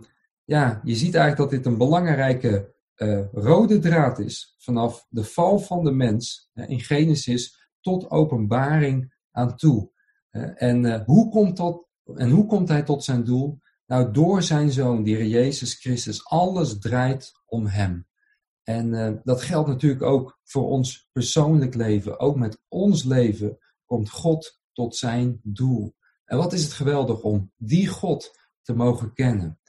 ja, 0.43 0.81
je 0.83 0.95
ziet 0.95 1.15
eigenlijk 1.15 1.37
dat 1.37 1.49
dit 1.49 1.65
een 1.65 1.77
belangrijke 1.77 2.73
uh, 2.95 3.21
rode 3.31 3.79
draad 3.79 4.19
is 4.19 4.55
vanaf 4.57 5.05
de 5.09 5.23
val 5.23 5.59
van 5.59 5.83
de 5.83 5.91
mens 5.91 6.49
in 6.53 6.79
Genesis 6.79 7.69
tot 7.81 8.09
openbaring 8.09 9.13
aan 9.31 9.55
toe. 9.55 9.91
en, 10.55 10.83
uh, 10.83 11.01
hoe 11.05 11.29
komt 11.29 11.57
dat, 11.57 11.85
en 12.15 12.29
hoe 12.29 12.45
komt 12.45 12.69
hij 12.69 12.83
tot 12.83 13.03
zijn 13.03 13.23
doel? 13.23 13.59
Nou, 13.85 14.11
door 14.11 14.43
zijn 14.43 14.71
zoon, 14.71 15.03
die 15.03 15.29
Jezus 15.29 15.73
Christus, 15.73 16.25
alles 16.25 16.79
draait 16.79 17.31
om 17.45 17.65
hem. 17.65 18.07
En 18.71 18.93
uh, 18.93 19.11
dat 19.23 19.41
geldt 19.41 19.67
natuurlijk 19.67 20.01
ook 20.01 20.39
voor 20.43 20.67
ons 20.67 21.09
persoonlijk 21.11 21.75
leven. 21.75 22.19
Ook 22.19 22.35
met 22.35 22.61
ons 22.67 23.03
leven 23.03 23.57
komt 23.85 24.09
God 24.09 24.59
tot 24.73 24.95
zijn 24.95 25.39
doel. 25.43 25.95
En 26.25 26.37
wat 26.37 26.53
is 26.53 26.63
het 26.63 26.73
geweldig 26.73 27.21
om 27.21 27.51
die 27.57 27.87
God 27.87 28.39
te 28.61 28.73
mogen 28.73 29.13
kennen. 29.13 29.59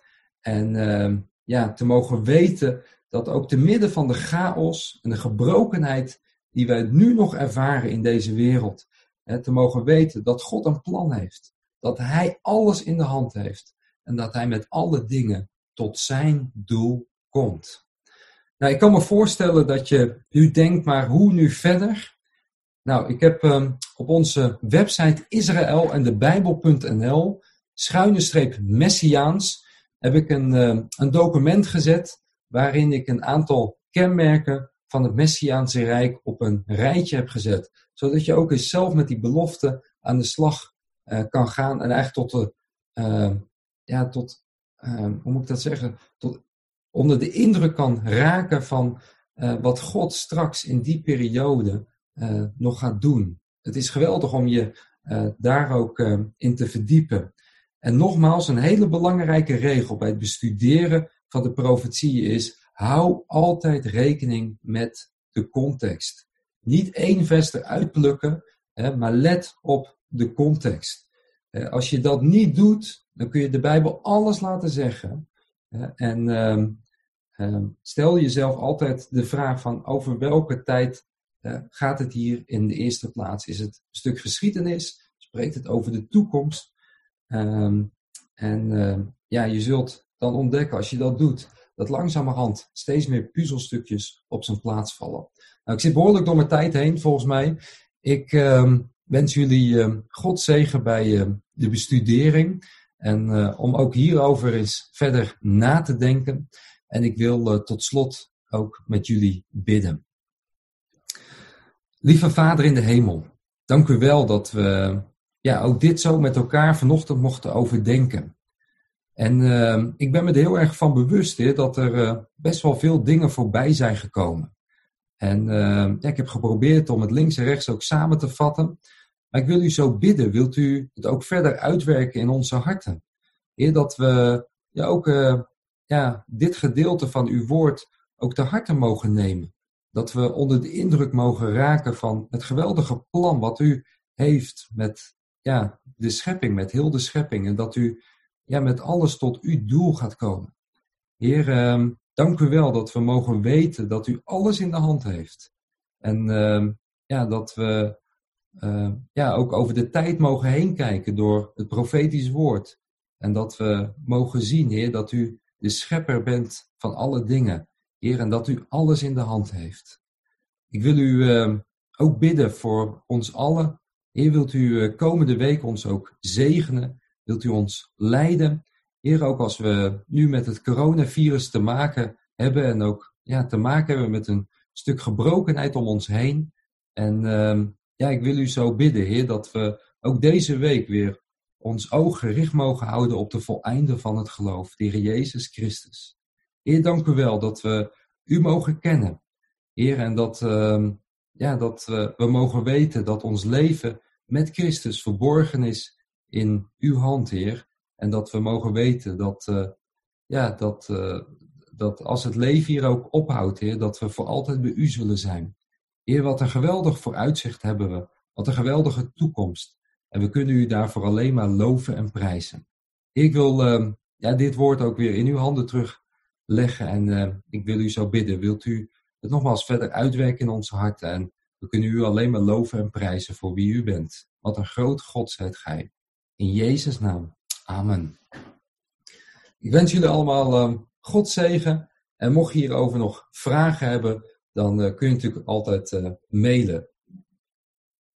En 0.40 0.74
uh, 0.74 1.16
ja, 1.44 1.72
te 1.72 1.84
mogen 1.84 2.24
weten 2.24 2.82
dat 3.08 3.28
ook 3.28 3.48
te 3.48 3.56
midden 3.56 3.90
van 3.90 4.08
de 4.08 4.14
chaos 4.14 4.98
en 5.02 5.10
de 5.10 5.16
gebrokenheid 5.16 6.20
die 6.50 6.66
wij 6.66 6.82
nu 6.82 7.14
nog 7.14 7.34
ervaren 7.34 7.90
in 7.90 8.02
deze 8.02 8.34
wereld, 8.34 8.86
hè, 9.22 9.40
te 9.40 9.52
mogen 9.52 9.84
weten 9.84 10.24
dat 10.24 10.42
God 10.42 10.66
een 10.66 10.80
plan 10.80 11.12
heeft. 11.12 11.54
Dat 11.80 11.98
Hij 11.98 12.38
alles 12.42 12.82
in 12.82 12.96
de 12.96 13.04
hand 13.04 13.32
heeft 13.32 13.74
en 14.02 14.16
dat 14.16 14.34
hij 14.34 14.46
met 14.46 14.66
alle 14.68 15.04
dingen 15.04 15.50
tot 15.72 15.98
zijn 15.98 16.50
doel 16.54 17.08
komt. 17.28 17.90
Nou, 18.62 18.74
ik 18.74 18.80
kan 18.80 18.92
me 18.92 19.00
voorstellen 19.00 19.66
dat 19.66 19.88
je 19.88 20.24
nu 20.28 20.50
denkt, 20.50 20.84
maar 20.84 21.08
hoe 21.08 21.32
nu 21.32 21.50
verder? 21.50 22.16
Nou, 22.82 23.08
ik 23.08 23.20
heb 23.20 23.42
um, 23.42 23.76
op 23.96 24.08
onze 24.08 24.58
website 24.60 25.24
Israël 25.28 25.92
en 25.92 26.02
de 26.02 26.16
Bijbel.nl, 26.16 27.42
schuine 27.72 28.20
streep 28.20 28.58
Messiaans, 28.60 29.66
heb 29.98 30.14
ik 30.14 30.30
een, 30.30 30.52
um, 30.52 30.86
een 30.96 31.10
document 31.10 31.66
gezet 31.66 32.22
waarin 32.46 32.92
ik 32.92 33.08
een 33.08 33.24
aantal 33.24 33.78
kenmerken 33.90 34.70
van 34.86 35.02
het 35.02 35.14
Messiaanse 35.14 35.84
Rijk 35.84 36.20
op 36.22 36.40
een 36.40 36.62
rijtje 36.66 37.16
heb 37.16 37.28
gezet. 37.28 37.70
Zodat 37.92 38.24
je 38.24 38.34
ook 38.34 38.50
eens 38.50 38.68
zelf 38.68 38.94
met 38.94 39.08
die 39.08 39.20
belofte 39.20 39.94
aan 40.00 40.18
de 40.18 40.24
slag 40.24 40.72
uh, 41.04 41.22
kan 41.28 41.48
gaan 41.48 41.82
en 41.82 41.90
eigenlijk 41.90 42.28
tot 42.28 42.30
de, 42.30 42.54
uh, 43.02 43.34
ja, 43.84 44.08
tot, 44.08 44.44
hoe 45.22 45.32
moet 45.32 45.42
ik 45.42 45.48
dat 45.48 45.62
zeggen, 45.62 45.98
tot 46.18 46.42
onder 46.92 47.18
de 47.18 47.30
indruk 47.30 47.74
kan 47.74 48.00
raken 48.04 48.64
van 48.64 49.00
uh, 49.34 49.54
wat 49.60 49.80
God 49.80 50.12
straks 50.12 50.64
in 50.64 50.82
die 50.82 51.02
periode 51.02 51.90
nog 52.56 52.78
gaat 52.78 53.00
doen. 53.00 53.40
Het 53.60 53.76
is 53.76 53.90
geweldig 53.90 54.32
om 54.32 54.46
je 54.46 54.78
daar 55.36 55.70
ook 55.70 55.98
in 56.36 56.54
te 56.54 56.66
verdiepen. 56.66 57.34
En 57.78 57.96
nogmaals, 57.96 58.48
een 58.48 58.58
hele 58.58 58.88
belangrijke 58.88 59.54
regel 59.54 59.96
bij 59.96 60.08
het 60.08 60.18
bestuderen 60.18 61.10
van 61.28 61.42
de 61.42 61.52
profetieën 61.52 62.30
is: 62.30 62.68
hou 62.72 63.22
altijd 63.26 63.84
rekening 63.84 64.58
met 64.60 65.12
de 65.30 65.48
context. 65.48 66.26
Niet 66.60 66.94
één 66.94 67.26
vers 67.26 67.52
eruit 67.52 67.92
plukken, 67.92 68.44
hè, 68.72 68.96
maar 68.96 69.12
let 69.12 69.54
op 69.60 69.98
de 70.06 70.32
context. 70.32 71.10
als 71.70 71.90
je 71.90 72.00
dat 72.00 72.22
niet 72.22 72.56
doet, 72.56 73.06
dan 73.12 73.28
kun 73.28 73.40
je 73.40 73.50
de 73.50 73.60
Bijbel 73.60 74.02
alles 74.02 74.40
laten 74.40 74.70
zeggen. 74.70 75.28
En 75.94 76.28
ehm, 76.28 76.68
ehm, 77.32 77.66
stel 77.82 78.18
jezelf 78.18 78.56
altijd 78.56 79.06
de 79.10 79.24
vraag 79.24 79.60
van 79.60 79.86
over 79.86 80.18
welke 80.18 80.62
tijd 80.62 81.10
gaat 81.68 81.98
het 81.98 82.12
hier 82.12 82.42
in 82.46 82.66
de 82.66 82.74
eerste 82.74 83.10
plaats? 83.10 83.46
Is 83.46 83.58
het 83.58 83.68
een 83.68 83.82
stuk 83.90 84.18
geschiedenis? 84.20 85.12
Spreekt 85.16 85.54
het 85.54 85.68
over 85.68 85.92
de 85.92 86.08
toekomst? 86.08 86.72
Ehm, 87.26 87.82
en 88.34 89.14
ja, 89.26 89.44
je 89.44 89.60
zult 89.60 90.06
dan 90.18 90.34
ontdekken 90.34 90.76
als 90.76 90.90
je 90.90 90.96
dat 90.96 91.18
doet, 91.18 91.48
dat 91.74 91.88
langzamerhand 91.88 92.68
steeds 92.72 93.06
meer 93.06 93.24
puzzelstukjes 93.24 94.24
op 94.28 94.44
zijn 94.44 94.60
plaats 94.60 94.96
vallen. 94.96 95.28
Nou, 95.64 95.76
ik 95.76 95.80
zit 95.80 95.92
behoorlijk 95.92 96.24
door 96.24 96.36
mijn 96.36 96.48
tijd 96.48 96.72
heen, 96.72 97.00
volgens 97.00 97.24
mij. 97.24 97.56
Ik 98.00 98.30
wens 99.02 99.34
jullie 99.34 100.02
God 100.08 100.40
zegen 100.40 100.82
bij 100.82 101.36
de 101.50 101.68
bestudering. 101.68 102.64
En 103.02 103.28
uh, 103.28 103.60
om 103.60 103.74
ook 103.74 103.94
hierover 103.94 104.54
eens 104.54 104.88
verder 104.92 105.36
na 105.40 105.82
te 105.82 105.96
denken. 105.96 106.48
En 106.86 107.04
ik 107.04 107.16
wil 107.16 107.52
uh, 107.52 107.60
tot 107.60 107.82
slot 107.82 108.32
ook 108.50 108.82
met 108.86 109.06
jullie 109.06 109.44
bidden. 109.48 110.06
Lieve 111.98 112.30
Vader 112.30 112.64
in 112.64 112.74
de 112.74 112.80
hemel, 112.80 113.26
dank 113.64 113.88
u 113.88 113.98
wel 113.98 114.26
dat 114.26 114.50
we 114.50 115.00
ja, 115.40 115.60
ook 115.60 115.80
dit 115.80 116.00
zo 116.00 116.18
met 116.18 116.36
elkaar 116.36 116.76
vanochtend 116.76 117.20
mochten 117.20 117.54
overdenken. 117.54 118.36
En 119.14 119.40
uh, 119.40 119.84
ik 119.96 120.12
ben 120.12 120.24
me 120.24 120.30
er 120.30 120.36
heel 120.36 120.58
erg 120.58 120.76
van 120.76 120.94
bewust 120.94 121.56
dat 121.56 121.76
er 121.76 122.28
best 122.34 122.62
wel 122.62 122.76
veel 122.76 123.02
dingen 123.02 123.30
voorbij 123.30 123.72
zijn 123.72 123.96
gekomen. 123.96 124.56
En 125.16 125.44
ja, 126.00 126.08
ik 126.08 126.16
heb 126.16 126.28
geprobeerd 126.28 126.90
om 126.90 127.00
het 127.00 127.10
links 127.10 127.36
en 127.36 127.44
rechts 127.44 127.68
ook 127.68 127.82
samen 127.82 128.18
te 128.18 128.28
vatten. 128.28 128.78
Maar 129.32 129.40
ik 129.40 129.46
wil 129.46 129.62
u 129.62 129.70
zo 129.70 129.98
bidden, 129.98 130.30
wilt 130.30 130.56
u 130.56 130.90
het 130.94 131.06
ook 131.06 131.22
verder 131.22 131.56
uitwerken 131.58 132.20
in 132.20 132.28
onze 132.28 132.56
harten? 132.56 133.02
Heer, 133.54 133.72
dat 133.72 133.96
we 133.96 134.46
ja, 134.70 134.84
ook 134.84 135.06
uh, 135.06 135.40
ja, 135.84 136.24
dit 136.26 136.56
gedeelte 136.56 137.08
van 137.08 137.28
uw 137.28 137.46
woord 137.46 137.86
ook 138.16 138.34
te 138.34 138.42
harte 138.42 138.72
mogen 138.72 139.12
nemen. 139.12 139.54
Dat 139.90 140.12
we 140.12 140.32
onder 140.32 140.60
de 140.60 140.72
indruk 140.72 141.12
mogen 141.12 141.52
raken 141.52 141.96
van 141.96 142.26
het 142.30 142.42
geweldige 142.42 143.04
plan 143.10 143.38
wat 143.38 143.60
u 143.60 143.84
heeft 144.14 144.68
met 144.74 145.14
ja, 145.40 145.80
de 145.96 146.10
schepping, 146.10 146.54
met 146.54 146.72
heel 146.72 146.90
de 146.90 146.98
schepping. 146.98 147.46
En 147.46 147.54
dat 147.54 147.76
u 147.76 148.02
ja, 148.44 148.60
met 148.60 148.80
alles 148.80 149.18
tot 149.18 149.40
uw 149.40 149.64
doel 149.64 149.94
gaat 149.94 150.16
komen. 150.16 150.56
Heer, 151.16 151.48
uh, 151.48 151.86
dank 152.14 152.40
u 152.40 152.48
wel 152.48 152.72
dat 152.72 152.92
we 152.92 153.00
mogen 153.00 153.42
weten 153.42 153.88
dat 153.88 154.06
u 154.06 154.20
alles 154.24 154.60
in 154.60 154.70
de 154.70 154.76
hand 154.76 155.02
heeft. 155.02 155.52
En 155.98 156.26
uh, 156.26 156.68
ja, 157.06 157.26
dat 157.26 157.54
we 157.54 158.00
uh, 158.60 158.92
ja, 159.12 159.32
ook 159.32 159.52
over 159.52 159.74
de 159.74 159.90
tijd 159.90 160.18
mogen 160.18 160.48
heen 160.48 160.74
kijken 160.74 161.14
door 161.14 161.50
het 161.54 161.68
profetisch 161.68 162.30
woord. 162.30 162.80
En 163.18 163.32
dat 163.32 163.56
we 163.56 163.92
mogen 164.04 164.42
zien, 164.42 164.70
Heer, 164.70 164.92
dat 164.92 165.12
u 165.12 165.40
de 165.56 165.68
schepper 165.68 166.22
bent 166.22 166.70
van 166.76 166.94
alle 166.94 167.24
dingen. 167.24 167.68
Heer, 167.98 168.20
en 168.20 168.28
dat 168.28 168.48
u 168.48 168.64
alles 168.68 169.02
in 169.02 169.14
de 169.14 169.20
hand 169.20 169.50
heeft. 169.50 170.00
Ik 170.68 170.82
wil 170.82 170.96
u 170.96 171.24
uh, 171.24 171.58
ook 171.96 172.18
bidden 172.18 172.52
voor 172.52 173.04
ons 173.06 173.34
allen. 173.34 173.80
Heer, 174.10 174.32
wilt 174.32 174.52
u 174.52 174.68
uh, 174.68 174.96
komende 174.96 175.36
week 175.36 175.64
ons 175.64 175.86
ook 175.86 176.16
zegenen? 176.20 177.00
Wilt 177.22 177.44
u 177.44 177.48
ons 177.48 177.92
leiden? 177.96 178.64
Heer, 179.00 179.24
ook 179.24 179.38
als 179.38 179.58
we 179.58 180.02
nu 180.06 180.28
met 180.28 180.46
het 180.46 180.62
coronavirus 180.62 181.50
te 181.50 181.58
maken 181.58 182.18
hebben 182.34 182.64
en 182.64 182.82
ook 182.82 183.14
ja, 183.22 183.46
te 183.46 183.56
maken 183.56 183.92
hebben 183.94 184.10
met 184.10 184.28
een 184.28 184.48
stuk 184.72 185.00
gebrokenheid 185.00 185.76
om 185.76 185.86
ons 185.86 186.06
heen. 186.06 186.52
En 186.92 187.22
uh, 187.22 187.66
ja, 188.02 188.08
ik 188.08 188.22
wil 188.22 188.36
u 188.36 188.48
zo 188.48 188.74
bidden, 188.74 189.06
Heer, 189.06 189.26
dat 189.26 189.52
we 189.52 189.82
ook 190.00 190.20
deze 190.20 190.56
week 190.56 190.88
weer 190.88 191.22
ons 191.58 191.92
oog 191.92 192.18
gericht 192.18 192.52
mogen 192.52 192.86
houden 192.86 193.16
op 193.16 193.30
de 193.30 193.40
voleinde 193.40 193.98
van 193.98 194.16
het 194.16 194.28
geloof, 194.28 194.74
de 194.76 194.84
Heer 194.84 195.00
Jezus 195.00 195.46
Christus. 195.46 196.18
Heer, 196.62 196.82
dank 196.82 197.06
u 197.06 197.12
wel 197.12 197.38
dat 197.38 197.60
we 197.60 197.96
u 198.24 198.40
mogen 198.40 198.78
kennen. 198.78 199.22
Heer, 199.72 199.98
en 199.98 200.14
dat, 200.14 200.40
uh, 200.40 200.90
ja, 201.30 201.56
dat 201.56 201.84
we 202.16 202.26
mogen 202.26 202.64
weten 202.64 203.04
dat 203.04 203.22
ons 203.22 203.44
leven 203.44 204.00
met 204.24 204.50
Christus 204.50 205.02
verborgen 205.02 205.62
is 205.62 205.98
in 206.28 206.70
uw 206.78 206.96
hand, 206.96 207.30
Heer. 207.30 207.68
En 207.96 208.10
dat 208.10 208.30
we 208.30 208.40
mogen 208.40 208.72
weten 208.72 209.16
dat, 209.16 209.46
uh, 209.50 209.68
ja, 210.26 210.50
dat, 210.50 210.86
dat 211.72 212.02
als 212.02 212.24
het 212.24 212.34
leven 212.34 212.72
hier 212.72 212.84
ook 212.84 213.12
ophoudt, 213.12 213.58
Heer, 213.58 213.78
dat 213.78 213.98
we 213.98 214.08
voor 214.08 214.26
altijd 214.26 214.60
bij 214.60 214.72
u 214.72 214.86
zullen 214.86 215.18
zijn. 215.18 215.56
Heer, 216.04 216.22
wat 216.22 216.40
een 216.40 216.48
geweldig 216.48 216.98
vooruitzicht 216.98 217.62
hebben 217.62 217.90
we. 217.90 218.08
Wat 218.32 218.46
een 218.46 218.52
geweldige 218.52 219.12
toekomst. 219.12 219.76
En 220.08 220.20
we 220.20 220.28
kunnen 220.28 220.54
u 220.54 220.66
daarvoor 220.66 221.04
alleen 221.04 221.34
maar 221.34 221.48
loven 221.48 221.96
en 221.96 222.10
prijzen. 222.10 222.66
Ik 223.12 223.32
wil 223.32 223.66
uh, 223.66 223.92
ja, 224.16 224.32
dit 224.32 224.54
woord 224.54 224.80
ook 224.80 224.96
weer 224.96 225.14
in 225.14 225.26
uw 225.26 225.36
handen 225.36 225.66
terugleggen. 225.66 226.88
En 226.88 227.06
uh, 227.06 227.28
ik 227.48 227.64
wil 227.64 227.78
u 227.78 227.90
zo 227.90 228.08
bidden. 228.08 228.38
Wilt 228.38 228.64
u 228.64 228.90
het 229.20 229.30
nogmaals 229.30 229.64
verder 229.64 229.90
uitwerken 229.90 230.46
in 230.46 230.52
onze 230.52 230.76
harten. 230.76 231.10
En 231.12 231.32
we 231.58 231.68
kunnen 231.68 231.90
u 231.90 232.02
alleen 232.02 232.30
maar 232.30 232.40
loven 232.40 232.78
en 232.78 232.90
prijzen 232.90 233.34
voor 233.34 233.54
wie 233.54 233.72
u 233.72 233.82
bent. 233.82 234.28
Wat 234.40 234.56
een 234.56 234.66
groot 234.66 235.02
God 235.02 235.30
zijt 235.30 235.56
gij. 235.56 235.92
In 236.36 236.52
Jezus' 236.52 236.98
naam. 236.98 237.36
Amen. 237.64 238.18
Ik 239.58 239.70
wens 239.72 239.92
jullie 239.92 240.08
allemaal 240.08 240.70
uh, 240.70 240.78
God 241.00 241.28
zegen. 241.28 241.90
En 242.16 242.32
mocht 242.32 242.52
je 242.52 242.58
hierover 242.58 242.98
nog 242.98 243.28
vragen 243.30 243.88
hebben, 243.88 244.24
dan 244.52 244.80
uh, 244.80 244.94
kun 244.94 245.08
je 245.08 245.14
natuurlijk 245.14 245.46
altijd 245.46 245.92
uh, 245.92 246.10
mailen 246.28 246.88